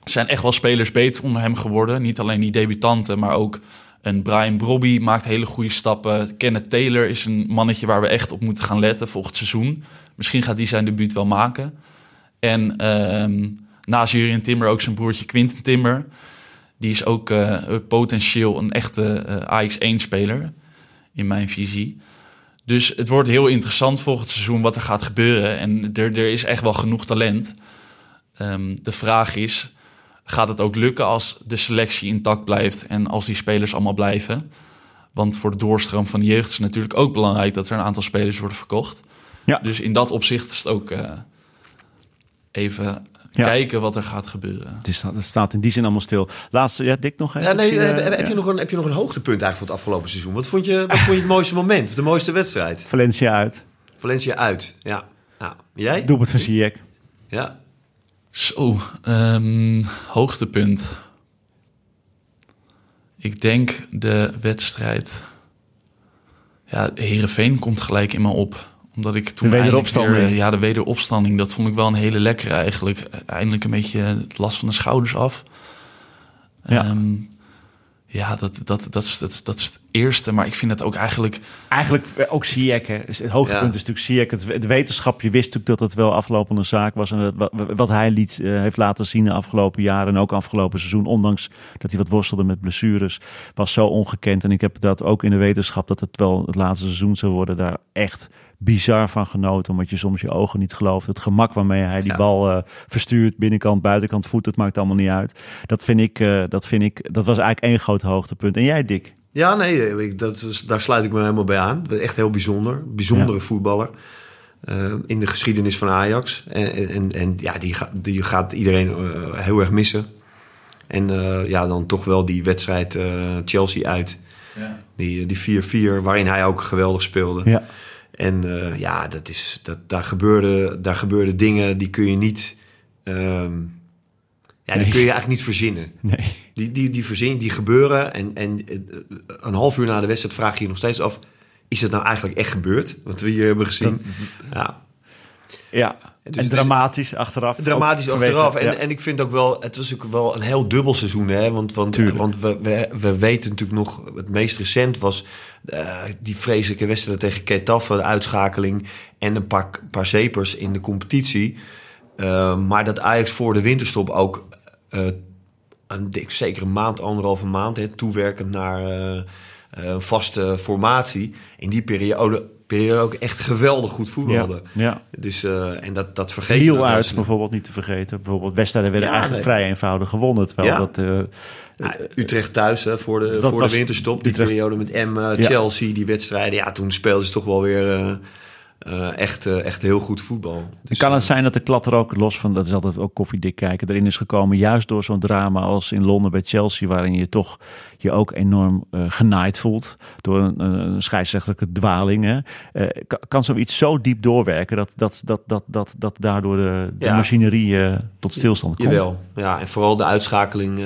Er 0.04 0.10
zijn 0.10 0.28
echt 0.28 0.42
wel 0.42 0.52
spelers 0.52 0.90
beter 0.90 1.22
onder 1.24 1.40
hem 1.42 1.56
geworden. 1.56 2.02
Niet 2.02 2.20
alleen 2.20 2.40
die 2.40 2.50
debutanten, 2.50 3.18
maar 3.18 3.34
ook 3.34 3.60
een 4.04 4.22
Brian 4.22 4.56
Brobby 4.56 4.98
maakt 4.98 5.24
hele 5.24 5.46
goede 5.46 5.70
stappen. 5.70 6.36
Kenneth 6.36 6.70
Taylor 6.70 7.08
is 7.08 7.24
een 7.24 7.46
mannetje 7.48 7.86
waar 7.86 8.00
we 8.00 8.08
echt 8.08 8.32
op 8.32 8.40
moeten 8.40 8.64
gaan 8.64 8.78
letten 8.78 9.08
volgend 9.08 9.36
seizoen. 9.36 9.84
Misschien 10.14 10.42
gaat 10.42 10.56
hij 10.56 10.66
zijn 10.66 10.84
debuut 10.84 11.12
wel 11.12 11.26
maken. 11.26 11.74
En 12.38 12.76
ehm 12.76 13.46
naast 13.84 14.12
Jurien 14.12 14.42
Timmer 14.42 14.68
ook 14.68 14.80
zijn 14.80 14.94
broertje 14.94 15.24
Quinten 15.24 15.62
Timmer. 15.62 16.06
die 16.78 16.90
is 16.90 17.04
ook 17.04 17.30
uh, 17.30 17.62
potentieel 17.88 18.58
een 18.58 18.70
echte 18.70 19.24
uh, 19.28 19.62
AX1-speler, 19.62 20.52
in 21.14 21.26
mijn 21.26 21.48
visie. 21.48 21.98
Dus 22.64 22.92
het 22.96 23.08
wordt 23.08 23.28
heel 23.28 23.46
interessant 23.46 24.00
volgend 24.00 24.28
seizoen 24.28 24.62
wat 24.62 24.76
er 24.76 24.82
gaat 24.82 25.02
gebeuren. 25.02 25.58
En 25.58 25.90
er, 25.92 26.18
er 26.18 26.30
is 26.30 26.44
echt 26.44 26.62
wel 26.62 26.72
genoeg 26.72 27.06
talent. 27.06 27.54
Um, 28.40 28.82
de 28.82 28.92
vraag 28.92 29.36
is, 29.36 29.73
gaat 30.24 30.48
het 30.48 30.60
ook 30.60 30.76
lukken 30.76 31.06
als 31.06 31.38
de 31.46 31.56
selectie 31.56 32.08
intact 32.08 32.44
blijft 32.44 32.86
en 32.86 33.06
als 33.06 33.26
die 33.26 33.34
spelers 33.34 33.74
allemaal 33.74 33.94
blijven? 33.94 34.50
Want 35.12 35.36
voor 35.36 35.50
de 35.50 35.56
doorstroom 35.56 36.06
van 36.06 36.20
de 36.20 36.26
jeugd 36.26 36.48
is 36.48 36.52
het 36.52 36.62
natuurlijk 36.62 36.96
ook 36.96 37.12
belangrijk 37.12 37.54
dat 37.54 37.68
er 37.68 37.78
een 37.78 37.84
aantal 37.84 38.02
spelers 38.02 38.38
worden 38.38 38.56
verkocht. 38.56 39.00
Ja. 39.44 39.58
Dus 39.62 39.80
in 39.80 39.92
dat 39.92 40.10
opzicht 40.10 40.50
is 40.50 40.58
het 40.58 40.66
ook 40.66 40.90
uh, 40.90 41.10
even 42.50 43.06
kijken 43.32 43.80
wat 43.80 43.96
er 43.96 44.02
gaat 44.02 44.26
gebeuren. 44.26 44.74
Het, 44.76 44.88
is, 44.88 45.02
het 45.02 45.24
staat 45.24 45.52
in 45.52 45.60
die 45.60 45.72
zin 45.72 45.82
allemaal 45.82 46.00
stil. 46.00 46.28
Laatste, 46.50 46.84
ja, 46.84 46.96
Dick 46.96 47.18
nog 47.18 47.34
even. 47.34 47.48
Ja, 47.48 47.54
nee, 47.54 47.78
heb, 47.78 48.16
heb, 48.16 48.26
je 48.26 48.34
nog 48.34 48.46
een, 48.46 48.56
heb 48.58 48.70
je 48.70 48.76
nog 48.76 48.84
een 48.84 48.92
hoogtepunt 48.92 49.42
eigenlijk 49.42 49.56
van 49.58 49.66
het 49.66 49.76
afgelopen 49.76 50.08
seizoen? 50.08 50.32
Wat 50.32 50.46
vond 50.46 50.64
je, 50.64 50.86
wat 50.86 50.98
vond 50.98 51.12
je 51.12 51.22
het 51.22 51.26
mooiste 51.26 51.54
moment, 51.54 51.96
de 51.96 52.02
mooiste 52.02 52.32
wedstrijd? 52.32 52.84
Valencia 52.88 53.36
uit. 53.36 53.64
Valencia 53.96 54.34
uit, 54.34 54.76
ja. 54.80 55.04
ja. 55.38 55.56
Jij? 55.74 56.04
Doelpunt 56.04 56.30
van 56.30 56.40
Ziyech. 56.40 56.72
Ja. 57.28 57.60
Zo, 58.34 58.80
um, 59.08 59.84
hoogtepunt. 60.06 60.98
Ik 63.16 63.40
denk 63.40 63.86
de 63.90 64.32
wedstrijd. 64.40 65.22
Ja, 66.66 66.90
Herenveen 66.94 67.58
komt 67.58 67.80
gelijk 67.80 68.12
in 68.12 68.22
me 68.22 68.28
op 68.28 68.72
omdat 68.94 69.14
ik 69.14 69.28
toen 69.28 69.50
de 69.50 69.56
wederopstanding. 69.56 70.36
ja, 70.36 70.50
de 70.50 70.58
wederopstanding, 70.58 71.38
dat 71.38 71.52
vond 71.52 71.68
ik 71.68 71.74
wel 71.74 71.86
een 71.86 71.94
hele 71.94 72.20
lekkere 72.20 72.54
eigenlijk. 72.54 72.98
Eindelijk 73.26 73.64
een 73.64 73.70
beetje 73.70 74.00
het 74.00 74.38
last 74.38 74.58
van 74.58 74.68
de 74.68 74.74
schouders 74.74 75.14
af. 75.16 75.42
Ja. 76.66 76.86
Um, 76.86 77.28
ja, 78.14 78.36
dat, 78.36 78.60
dat, 78.64 78.86
dat, 78.90 79.04
is, 79.04 79.18
dat, 79.18 79.40
dat 79.44 79.58
is 79.58 79.64
het 79.64 79.80
eerste. 79.90 80.32
Maar 80.32 80.46
ik 80.46 80.54
vind 80.54 80.70
het 80.70 80.82
ook 80.82 80.94
eigenlijk... 80.94 81.40
Eigenlijk 81.68 82.06
eh, 82.16 82.34
ook 82.34 82.44
Ziyech. 82.44 82.86
Het 82.86 83.28
hoogtepunt 83.28 83.74
is 83.74 83.84
natuurlijk 83.84 84.06
Ziyech. 84.06 84.30
Het, 84.30 84.44
het 84.46 84.66
wetenschap, 84.66 85.22
je 85.22 85.30
wist 85.30 85.44
natuurlijk 85.44 85.78
dat 85.78 85.88
het 85.88 85.98
wel 85.98 86.14
aflopende 86.14 86.62
zaak 86.62 86.94
was. 86.94 87.10
En 87.10 87.36
wat, 87.36 87.52
wat 87.74 87.88
hij 87.88 88.10
liet, 88.10 88.38
uh, 88.38 88.60
heeft 88.60 88.76
laten 88.76 89.06
zien 89.06 89.24
de 89.24 89.32
afgelopen 89.32 89.82
jaren... 89.82 90.14
en 90.14 90.20
ook 90.20 90.32
afgelopen 90.32 90.78
seizoen, 90.78 91.06
ondanks 91.06 91.50
dat 91.78 91.90
hij 91.90 92.00
wat 92.00 92.08
worstelde 92.08 92.44
met 92.44 92.60
blessures... 92.60 93.20
was 93.54 93.72
zo 93.72 93.86
ongekend. 93.86 94.44
En 94.44 94.50
ik 94.50 94.60
heb 94.60 94.80
dat 94.80 95.02
ook 95.02 95.24
in 95.24 95.30
de 95.30 95.36
wetenschap... 95.36 95.88
dat 95.88 96.00
het 96.00 96.16
wel 96.16 96.42
het 96.46 96.54
laatste 96.54 96.84
seizoen 96.84 97.16
zou 97.16 97.32
worden... 97.32 97.56
daar 97.56 97.76
echt 97.92 98.28
bizar 98.64 99.08
van 99.08 99.26
genoten. 99.26 99.72
Omdat 99.72 99.90
je 99.90 99.96
soms 99.96 100.20
je 100.20 100.30
ogen 100.30 100.58
niet 100.58 100.72
gelooft. 100.72 101.06
Het 101.06 101.18
gemak 101.18 101.52
waarmee 101.52 101.82
hij 101.82 102.00
die 102.00 102.16
bal 102.16 102.50
uh, 102.50 102.58
verstuurt. 102.64 103.36
Binnenkant, 103.36 103.82
buitenkant, 103.82 104.26
voet. 104.26 104.46
Het 104.46 104.56
maakt 104.56 104.78
allemaal 104.78 104.96
niet 104.96 105.08
uit. 105.08 105.38
Dat 105.66 105.84
vind 105.84 106.00
ik, 106.00 106.18
uh, 106.18 106.44
dat 106.48 106.66
vind 106.66 106.82
ik, 106.82 107.12
dat 107.12 107.24
was 107.24 107.38
eigenlijk 107.38 107.66
één 107.66 107.80
groot 107.80 108.02
hoogtepunt. 108.02 108.56
En 108.56 108.64
jij, 108.64 108.84
Dick? 108.84 109.14
Ja, 109.30 109.54
nee, 109.54 110.04
ik, 110.04 110.18
dat 110.18 110.62
daar 110.66 110.80
sluit 110.80 111.04
ik 111.04 111.12
me 111.12 111.20
helemaal 111.20 111.44
bij 111.44 111.58
aan. 111.58 111.86
Echt 111.90 112.16
heel 112.16 112.30
bijzonder. 112.30 112.82
Bijzondere 112.86 113.38
ja. 113.38 113.44
voetballer. 113.44 113.90
Uh, 114.64 114.94
in 115.06 115.20
de 115.20 115.26
geschiedenis 115.26 115.78
van 115.78 115.88
Ajax. 115.88 116.44
En, 116.48 116.88
en, 116.88 117.12
en 117.12 117.34
ja, 117.40 117.58
die, 117.58 117.74
die 117.94 118.22
gaat 118.22 118.52
iedereen 118.52 118.88
uh, 118.88 119.38
heel 119.38 119.60
erg 119.60 119.70
missen. 119.70 120.06
En 120.86 121.08
uh, 121.08 121.48
ja, 121.48 121.66
dan 121.66 121.86
toch 121.86 122.04
wel 122.04 122.24
die 122.24 122.44
wedstrijd 122.44 122.98
Chelsea 123.44 123.88
uit. 123.88 124.20
Ja. 124.58 124.78
Die, 124.96 125.26
die 125.26 125.62
4-4, 125.62 126.02
waarin 126.02 126.26
hij 126.26 126.44
ook 126.44 126.60
geweldig 126.60 127.02
speelde. 127.02 127.50
Ja. 127.50 127.62
En 128.14 128.44
uh, 128.44 128.78
ja, 128.78 129.08
dat 129.08 129.28
is, 129.28 129.60
dat, 129.62 129.88
daar, 129.88 130.04
gebeurde, 130.04 130.80
daar 130.80 130.96
gebeurden 130.96 131.36
dingen 131.36 131.78
die 131.78 131.90
kun 131.90 132.10
je 132.10 132.16
niet. 132.16 132.56
Um, 133.04 133.82
ja, 134.64 134.74
die 134.74 134.88
kun 134.88 135.00
je 135.00 135.10
eigenlijk 135.10 135.26
niet 135.26 135.42
verzinnen. 135.42 135.92
Nee. 136.00 136.36
Die, 136.54 136.72
die, 136.72 136.90
die 136.90 137.04
verzinnen, 137.04 137.38
die 137.38 137.50
gebeuren. 137.50 138.12
En, 138.12 138.34
en 138.34 138.66
eh, 138.66 138.78
een 139.26 139.54
half 139.54 139.78
uur 139.78 139.86
na 139.86 140.00
de 140.00 140.06
wedstrijd 140.06 140.34
vraag 140.34 140.54
je 140.56 140.62
je 140.62 140.68
nog 140.68 140.76
steeds 140.76 141.00
af: 141.00 141.18
is 141.68 141.80
het 141.80 141.90
nou 141.90 142.04
eigenlijk 142.04 142.38
echt 142.38 142.50
gebeurd? 142.50 142.98
Wat 143.04 143.20
we 143.20 143.30
hier 143.30 143.46
hebben 143.46 143.66
gezien. 143.66 143.90
Dat, 143.90 144.00
ja. 144.52 144.82
Ja. 145.74 145.96
Dus 146.22 146.36
en 146.36 146.48
dramatisch 146.48 147.14
achteraf. 147.14 147.56
Dramatisch 147.62 148.10
achteraf. 148.10 148.54
En, 148.54 148.78
en 148.78 148.90
ik 148.90 149.00
vind 149.00 149.20
ook 149.20 149.30
wel, 149.30 149.60
het 149.60 149.76
was 149.76 149.94
ook 149.94 150.04
wel 150.04 150.34
een 150.34 150.40
heel 150.40 150.68
dubbel 150.68 150.94
seizoen. 150.94 151.28
Hè? 151.28 151.50
Want, 151.50 151.74
want, 151.74 151.96
want 151.96 152.40
we, 152.40 152.58
we, 152.62 152.88
we 153.00 153.18
weten 153.18 153.50
natuurlijk 153.50 153.78
nog, 153.78 154.02
het 154.14 154.28
meest 154.28 154.58
recent 154.58 154.98
was 154.98 155.24
uh, 155.66 156.02
die 156.20 156.36
vreselijke 156.36 156.86
wedstrijd 156.86 157.20
tegen 157.20 157.44
Ketafe, 157.44 157.96
de 157.96 158.02
uitschakeling. 158.02 158.86
En 159.18 159.36
een 159.36 159.46
paar, 159.46 159.70
paar 159.90 160.06
zepers 160.06 160.54
in 160.54 160.72
de 160.72 160.80
competitie. 160.80 161.56
Uh, 162.16 162.56
maar 162.56 162.84
dat 162.84 163.00
Ajax 163.00 163.30
voor 163.30 163.54
de 163.54 163.60
winterstop 163.60 164.10
ook 164.10 164.44
uh, 164.90 165.06
een 165.86 166.10
dik, 166.10 166.30
zeker 166.30 166.62
een 166.62 166.72
maand, 166.72 167.00
anderhalve 167.00 167.46
maand, 167.46 167.76
hè, 167.76 167.88
toewerkend 167.88 168.50
naar 168.50 168.82
een 169.70 170.00
vaste 170.00 170.58
formatie. 170.58 171.34
In 171.58 171.70
die 171.70 171.82
periode 171.82 172.52
periode 172.66 173.00
ook 173.00 173.14
echt 173.14 173.40
geweldig 173.40 173.90
goed 173.90 174.10
voetbalde. 174.10 174.62
Ja, 174.72 174.82
ja. 174.82 175.02
Dus, 175.18 175.44
uh, 175.44 175.84
en 175.84 175.92
dat, 175.92 176.16
dat 176.16 176.32
vergeet 176.32 176.60
Heel 176.60 176.86
uit 176.86 177.14
bijvoorbeeld 177.14 177.50
niet 177.50 177.64
te 177.64 177.72
vergeten. 177.72 178.22
Bijvoorbeeld 178.22 178.54
wedstrijden 178.54 178.92
werden 178.92 179.10
ja, 179.10 179.14
eigenlijk 179.14 179.46
nee. 179.46 179.54
vrij 179.54 179.68
eenvoudig 179.68 180.08
gewonnen. 180.08 180.46
Terwijl 180.46 180.76
dat... 180.76 180.98
Uh, 180.98 181.18
Utrecht 182.14 182.52
thuis 182.52 182.84
hè, 182.84 182.98
voor 182.98 183.20
de, 183.20 183.38
voor 183.40 183.62
de 183.62 183.70
winterstop. 183.70 184.22
Die 184.22 184.32
Utrecht. 184.32 184.48
periode 184.48 184.76
met 184.76 184.92
M, 184.92 185.42
Chelsea, 185.42 185.94
die 185.94 186.06
wedstrijden. 186.06 186.54
Ja, 186.54 186.72
toen 186.72 186.92
speelden 186.92 187.26
ze 187.26 187.32
toch 187.32 187.44
wel 187.44 187.62
weer... 187.62 188.18
Uh, 188.88 189.18
echt, 189.18 189.46
uh, 189.46 189.64
echt 189.64 189.82
heel 189.82 190.00
goed 190.00 190.20
voetbal. 190.20 190.68
Dus, 190.82 190.98
kan 190.98 191.12
het 191.12 191.22
zijn 191.22 191.42
dat 191.42 191.52
de 191.52 191.60
klat 191.60 191.86
er 191.86 191.94
ook 191.94 192.16
los 192.16 192.38
van, 192.38 192.54
dat 192.54 192.66
is 192.66 192.72
altijd 192.72 192.98
ook 192.98 193.14
koffiedik 193.14 193.56
kijken, 193.56 193.88
erin 193.88 194.06
is 194.06 194.16
gekomen, 194.16 194.56
juist 194.56 194.88
door 194.88 195.04
zo'n 195.04 195.20
drama 195.20 195.60
als 195.60 195.92
in 195.92 196.04
Londen 196.04 196.30
bij 196.30 196.42
Chelsea, 196.44 196.88
waarin 196.88 197.14
je 197.14 197.28
toch 197.28 197.58
je 197.98 198.10
ook 198.10 198.32
enorm 198.32 198.84
uh, 198.90 199.04
genaaid 199.08 199.58
voelt 199.58 199.96
door 200.20 200.40
een, 200.40 200.60
een 200.60 201.02
scheidsrechtelijke 201.02 201.72
dwaling. 201.72 202.24
Hè? 202.24 202.38
Kan, 203.06 203.18
kan, 203.28 203.44
zoiets 203.44 203.78
zo 203.78 204.00
diep 204.00 204.22
doorwerken 204.22 204.76
dat, 204.76 204.92
dat, 204.96 205.22
dat, 205.24 205.40
dat, 205.46 205.64
dat, 205.66 205.94
dat 205.98 206.16
daardoor 206.18 206.56
de, 206.56 206.92
de 206.98 207.04
ja. 207.04 207.16
machinerie 207.16 207.96
tot 208.18 208.34
stilstand 208.34 208.76
komt? 208.76 208.88
Jawel, 208.88 209.20
ja. 209.36 209.60
En 209.60 209.68
vooral 209.68 209.96
de 209.96 210.04
uitschakeling 210.04 210.84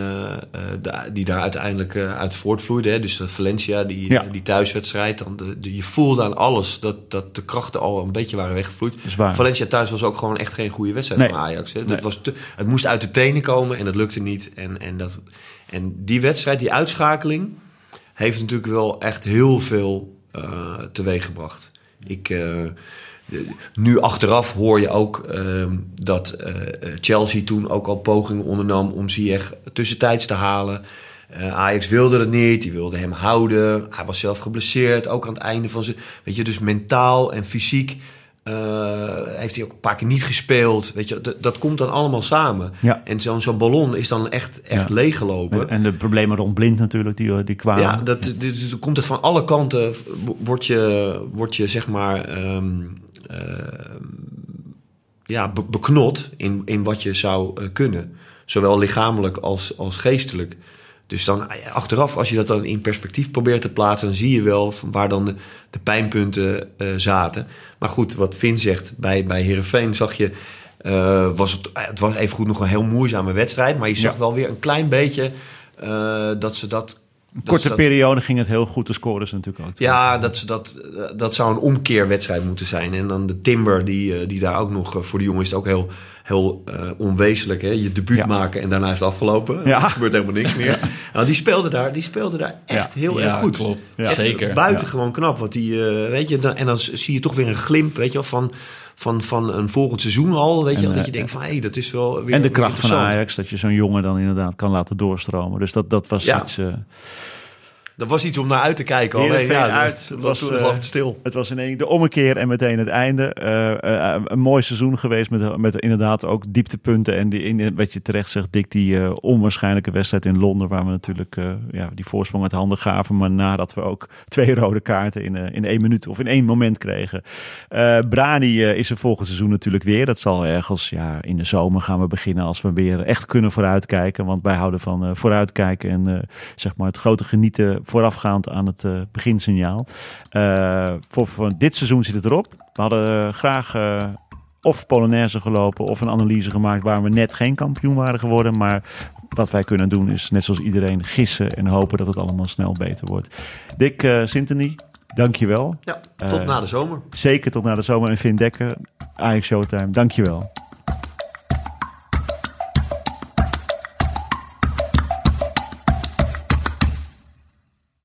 die 1.13 1.25
daar 1.25 1.41
uiteindelijk 1.41 1.97
uit 1.97 2.35
voortvloeide. 2.35 2.91
Hè? 2.91 3.01
Dus 3.01 3.21
Valencia, 3.25 3.85
die, 3.85 4.13
ja. 4.13 4.25
die 4.31 4.43
thuiswedstrijd. 4.43 5.19
Dan 5.19 5.37
de, 5.37 5.59
de, 5.59 5.75
je 5.75 5.83
voelde 5.83 6.23
aan 6.23 6.37
alles 6.37 6.81
dat, 6.81 7.11
dat 7.11 7.35
de 7.35 7.45
krachten 7.45 7.78
al 7.79 8.03
een 8.03 8.13
beetje 8.13 8.37
waren 8.37 8.55
weggevloeid. 8.55 8.95
Valencia 9.17 9.67
thuis 9.67 9.91
was 9.91 10.03
ook 10.03 10.19
gewoon 10.19 10.37
echt 10.37 10.53
geen 10.53 10.71
goede 10.71 10.93
wedstrijd 10.93 11.21
nee. 11.21 11.31
van 11.31 11.39
Ajax. 11.39 11.73
Hè. 11.73 11.81
Nee. 11.81 11.89
Dat 11.89 12.03
was 12.03 12.21
te, 12.21 12.33
het 12.57 12.67
moest 12.67 12.87
uit 12.87 13.01
de 13.01 13.11
tenen 13.11 13.43
komen 13.43 13.79
en 13.79 13.85
dat 13.85 13.95
lukte 13.95 14.21
niet. 14.21 14.51
En, 14.55 14.81
en, 14.81 14.97
dat, 14.97 15.21
en 15.71 16.05
die 16.05 16.21
wedstrijd, 16.21 16.59
die 16.59 16.73
uitschakeling, 16.73 17.51
heeft 18.15 18.41
natuurlijk 18.41 18.69
wel 18.69 19.01
echt 19.01 19.25
heel 19.25 19.61
veel 19.61 20.17
uh, 20.33 20.75
teweeg 20.93 21.25
gebracht. 21.25 21.71
Ik, 22.07 22.29
uh, 22.29 22.71
nu 23.75 24.01
achteraf 24.01 24.53
hoor 24.53 24.81
je 24.81 24.89
ook 24.89 25.27
uh, 25.31 25.67
dat 25.95 26.37
uh, 26.41 26.55
Chelsea 27.01 27.43
toen 27.45 27.71
ook 27.71 27.87
al 27.87 27.97
pogingen 27.97 28.45
ondernam 28.45 28.91
om 28.91 29.09
Ziyech 29.09 29.55
tussentijds 29.73 30.27
te 30.27 30.35
halen. 30.35 30.85
Uh, 31.33 31.55
Ajax 31.55 31.89
wilde 31.89 32.19
het 32.19 32.31
niet, 32.31 32.63
die 32.63 32.73
wilde 32.73 32.97
hem 32.97 33.13
houden. 33.13 33.87
Hij 33.91 34.05
was 34.05 34.19
zelf 34.19 34.39
geblesseerd, 34.39 35.09
ook 35.09 35.27
aan 35.27 35.35
het 35.35 35.43
einde 35.43 35.69
van 35.69 35.85
zijn... 35.85 35.97
Weet 36.25 36.37
je, 36.37 36.45
dus 36.45 36.59
mentaal 36.59 37.33
en 37.33 37.45
fysiek 37.45 37.97
uh, 38.45 38.55
heeft 39.25 39.55
hij 39.55 39.65
ook 39.65 39.73
een 39.73 39.81
paar 39.81 39.97
keer 39.97 40.07
niet 40.07 40.25
gespeeld. 40.25 40.93
Weet 40.93 41.09
je, 41.09 41.37
dat 41.41 41.59
komt 41.59 41.79
dan 41.79 41.91
allemaal 41.91 42.23
samen. 42.23 42.73
Ja. 42.81 43.03
En 43.05 43.21
zo'n 43.21 43.43
zo'n 43.43 43.59
ballon 43.59 43.97
is 43.97 44.09
dan 44.09 44.31
echt, 44.31 44.63
echt 44.63 44.89
ja. 44.89 44.95
leeggelopen. 44.95 45.69
En 45.69 45.83
de 45.83 45.93
problemen 45.93 46.37
rond 46.37 46.55
Blind 46.55 46.79
natuurlijk, 46.79 47.17
die, 47.17 47.45
die 47.45 47.57
kwamen. 47.57 47.83
Ja, 47.83 47.97
dat, 47.97 48.35
dus 48.39 48.79
komt 48.79 48.97
het 48.97 49.07
van 49.07 49.23
alle 49.23 49.45
kanten, 49.45 49.95
word 50.45 50.67
je, 50.67 51.23
word 51.33 51.57
je 51.57 51.67
zeg 51.67 51.89
maar... 51.89 52.39
Um, 52.55 52.97
uh, 53.31 53.39
ja, 55.25 55.49
be 55.49 55.63
beknot 55.63 56.31
in, 56.37 56.63
in 56.65 56.83
wat 56.83 57.03
je 57.03 57.15
zou 57.15 57.69
kunnen. 57.69 58.17
Zowel 58.45 58.79
lichamelijk 58.79 59.37
als, 59.37 59.79
als 59.79 59.97
geestelijk. 59.97 60.57
Dus 61.09 61.25
dan 61.25 61.49
achteraf, 61.73 62.17
als 62.17 62.29
je 62.29 62.37
dat 62.37 62.47
dan 62.47 62.65
in 62.65 62.81
perspectief 62.81 63.31
probeert 63.31 63.63
te 63.63 63.69
plaatsen, 63.69 64.09
dan 64.09 64.17
zie 64.17 64.33
je 64.33 64.43
wel 64.43 64.73
van 64.73 64.93
waar 64.93 65.09
dan 65.09 65.25
de, 65.25 65.35
de 65.71 65.79
pijnpunten 65.79 66.69
uh, 66.79 66.89
zaten. 66.97 67.47
Maar 67.79 67.89
goed, 67.89 68.15
wat 68.15 68.35
Vin 68.35 68.59
zegt, 68.59 68.93
bij, 68.97 69.25
bij 69.25 69.43
Herenveen 69.43 69.95
zag 69.95 70.13
je, 70.13 70.31
uh, 70.83 71.37
was 71.37 71.53
het, 71.53 71.69
het 71.73 71.99
was 71.99 72.15
even 72.15 72.37
goed 72.37 72.47
nog 72.47 72.61
een 72.61 72.69
heel 72.69 72.83
moeizame 72.83 73.33
wedstrijd. 73.33 73.79
Maar 73.79 73.89
je 73.89 73.95
zag 73.95 74.13
ja. 74.13 74.19
wel 74.19 74.35
weer 74.35 74.49
een 74.49 74.59
klein 74.59 74.89
beetje 74.89 75.33
uh, 75.83 76.31
dat 76.39 76.57
ze 76.57 76.67
dat 76.67 77.01
korte 77.45 77.69
dat, 77.69 77.77
periode 77.77 78.21
ging 78.21 78.39
het 78.39 78.47
heel 78.47 78.67
goed. 78.67 78.87
De 78.87 78.93
scores 78.93 79.33
natuurlijk 79.33 79.67
ook. 79.67 79.79
Ja, 79.79 80.19
dat, 80.19 80.43
dat, 80.47 80.77
dat 81.17 81.35
zou 81.35 81.51
een 81.51 81.59
omkeerwedstrijd 81.59 82.45
moeten 82.45 82.67
zijn. 82.67 82.95
En 82.95 83.07
dan 83.07 83.27
de 83.27 83.39
Timber, 83.39 83.85
die, 83.85 84.27
die 84.27 84.41
daar 84.41 84.59
ook 84.59 84.71
nog 84.71 85.07
voor 85.07 85.19
de 85.19 85.25
jongen 85.25 85.43
is 85.43 85.55
ook 85.55 85.67
heel, 85.67 85.89
heel 86.23 86.63
uh, 86.67 86.91
onwezenlijk. 86.99 87.63
Hè? 87.63 87.69
Je 87.69 87.93
debuut 87.93 88.17
ja. 88.17 88.27
maken 88.27 88.61
en 88.61 88.69
daarna 88.69 88.87
is 88.87 89.01
het 89.01 89.09
afgelopen. 89.09 89.61
Ja. 89.65 89.83
Er 89.83 89.91
gebeurt 89.91 90.13
helemaal 90.13 90.35
niks 90.35 90.55
meer. 90.55 90.79
nou, 91.13 91.27
die, 91.27 91.35
speelde 91.35 91.69
daar, 91.69 91.93
die 91.93 92.03
speelde 92.03 92.37
daar 92.37 92.61
echt 92.67 92.93
heel 92.93 93.21
erg 93.21 93.37
goed. 93.37 93.57
Klopt, 93.57 93.95
zeker. 93.97 94.55
Buitengewoon 94.55 95.13
knap. 95.13 95.39
Wat 95.39 95.53
die, 95.53 95.73
uh, 95.73 96.09
weet 96.09 96.29
je, 96.29 96.39
dan, 96.39 96.55
en 96.55 96.67
dan 96.67 96.79
zie 96.79 97.15
je 97.15 97.21
toch 97.21 97.35
weer 97.35 97.49
een 97.49 97.55
glimp 97.55 97.97
weet 97.97 98.13
je, 98.13 98.23
van, 98.23 98.53
van, 99.01 99.23
van 99.23 99.55
een 99.55 99.69
volgend 99.69 100.01
seizoen 100.01 100.33
al. 100.33 100.65
Weet 100.65 100.81
je 100.81 100.87
En, 100.87 100.89
dat 100.91 100.99
eh, 100.99 101.05
je 101.05 101.13
denkt 101.13 101.31
van, 101.31 101.43
hé, 101.43 101.59
dat 101.61 101.77
is 101.77 101.91
wel 101.91 102.25
weer 102.25 102.35
en 102.35 102.43
de 102.43 102.51
kracht 102.51 102.81
van. 102.81 102.97
Ajax, 102.99 103.35
dat 103.35 103.49
je 103.49 103.57
zo'n 103.57 103.73
jongen 103.73 104.03
dan 104.03 104.19
inderdaad 104.19 104.57
kan 104.57 104.71
laten 104.71 104.97
doorstromen. 104.97 105.59
Dus 105.59 105.73
dat, 105.73 105.91
dat 105.91 106.09
was 106.09 106.25
Ja. 106.25 106.41
iets... 106.41 106.59
eh, 107.99 108.05
Dat 108.05 108.09
was 108.09 108.25
iets 108.25 108.39
om 108.39 108.47
naar 108.47 108.61
uit 108.61 108.77
te 108.77 108.83
kijken. 108.83 109.19
Alleen, 109.19 109.47
ja, 109.47 109.69
uit. 109.69 110.09
Het 110.09 110.23
was, 110.23 110.39
toen 110.39 110.57
eh, 110.57 110.63
lag 110.63 110.73
het 110.73 110.85
stil. 110.85 111.21
Het 111.23 111.35
was 111.35 111.51
in 111.51 111.59
één 111.59 111.79
de 111.79 111.87
ommekeer 111.87 112.37
en 112.37 112.49
meteen 112.49 112.79
het 112.79 112.89
einde. 112.89 113.33
Eh, 113.35 114.15
eh, 114.15 114.23
een 114.25 114.39
mooi 114.39 114.63
seizoen 114.63 114.99
geweest 114.99 115.31
met, 115.31 115.57
met 115.57 115.81
inderdaad 115.81 116.25
ook 116.25 116.45
dieptepunten. 116.49 117.17
En 117.17 117.29
die, 117.29 117.43
in, 117.43 117.77
wat 117.77 117.93
je 117.93 118.03
terecht 118.03 118.31
zegt, 118.31 118.53
Dick, 118.53 118.71
die 118.71 118.99
eh, 118.99 119.13
onwaarschijnlijke 119.21 119.91
wedstrijd 119.91 120.25
in 120.25 120.39
Londen... 120.39 120.69
waar 120.69 120.85
we 120.85 120.91
natuurlijk 120.91 121.37
eh, 121.37 121.53
ja, 121.71 121.91
die 121.95 122.07
voorsprong 122.07 122.43
uit 122.43 122.53
handen 122.53 122.79
gaven... 122.79 123.17
maar 123.17 123.31
nadat 123.31 123.75
we 123.75 123.81
ook 123.81 124.09
twee 124.29 124.55
rode 124.55 124.81
kaarten 124.81 125.25
in, 125.25 125.37
eh, 125.37 125.55
in 125.55 125.65
één 125.65 125.81
minuut 125.81 126.07
of 126.07 126.19
in 126.19 126.27
één 126.27 126.45
moment 126.45 126.79
kregen. 126.79 127.23
Eh, 127.69 127.99
Brani 128.09 128.65
eh, 128.65 128.77
is 128.77 128.91
er 128.91 128.97
volgend 128.97 129.27
seizoen 129.27 129.51
natuurlijk 129.51 129.85
weer. 129.85 130.07
Dat 130.07 130.19
zal 130.19 130.47
ergens 130.47 130.91
ja, 130.91 131.23
in 131.23 131.37
de 131.37 131.45
zomer 131.45 131.81
gaan 131.81 132.01
we 132.01 132.07
beginnen... 132.07 132.45
als 132.45 132.61
we 132.61 132.73
weer 132.73 133.01
echt 133.01 133.27
kunnen 133.27 133.53
vooruitkijken. 133.53 134.25
Want 134.25 134.43
wij 134.43 134.55
houden 134.55 134.81
van 134.81 135.05
eh, 135.05 135.11
vooruitkijken 135.15 135.91
en 135.91 136.09
eh, 136.09 136.23
zeg 136.55 136.77
maar 136.77 136.87
het 136.87 136.97
grote 136.97 137.25
genieten... 137.25 137.81
voorafgaand 137.91 138.49
aan 138.49 138.67
het 138.67 138.85
eh, 138.85 139.01
beginsignaal. 139.13 139.87
Eh, 140.31 140.93
voor, 141.09 141.27
voor 141.27 141.51
dit 141.59 141.75
seizoen 141.75 142.05
zit 142.05 142.15
het 142.15 142.25
erop. 142.25 142.47
We 142.73 142.81
hadden 142.81 143.27
eh, 143.27 143.33
graag 143.33 143.77
of 144.63 144.87
Polonaise 144.87 145.41
gelopen 145.41 145.85
of 145.85 146.01
een 146.01 146.11
analyse 146.11 146.51
gemaakt 146.51 146.83
waar 146.83 147.03
we 147.03 147.09
net 147.09 147.35
geen 147.35 147.55
kampioen 147.55 147.95
waren 147.95 148.19
geworden. 148.19 148.57
Maar 148.57 148.83
wat 149.29 149.51
wij 149.51 149.65
kunnen 149.65 149.89
doen 149.89 150.11
is 150.11 150.31
net 150.31 150.45
zoals 150.45 150.61
iedereen 150.61 151.05
gissen 151.05 151.51
en 151.51 151.67
hopen 151.67 151.99
dat 151.99 152.07
het 152.07 152.17
allemaal 152.17 152.49
snel 152.49 152.73
beter 152.73 153.07
wordt. 153.07 153.37
Dick 153.77 154.03
uh, 154.03 154.27
Sintony, 154.27 154.75
dankjewel. 155.15 155.75
Ja, 155.81 156.01
tot 156.17 156.45
na 156.45 156.61
de 156.61 156.67
zomer. 156.67 157.01
Zeker 157.11 157.51
tot 157.51 157.65
na 157.65 157.75
de 157.75 157.83
zomer. 157.83 158.11
En 158.11 158.17
Vin 158.17 158.37
Dekker, 158.37 158.77
Ajax 159.15 159.47
Showtime, 159.47 159.91
dankjewel. 159.91 160.51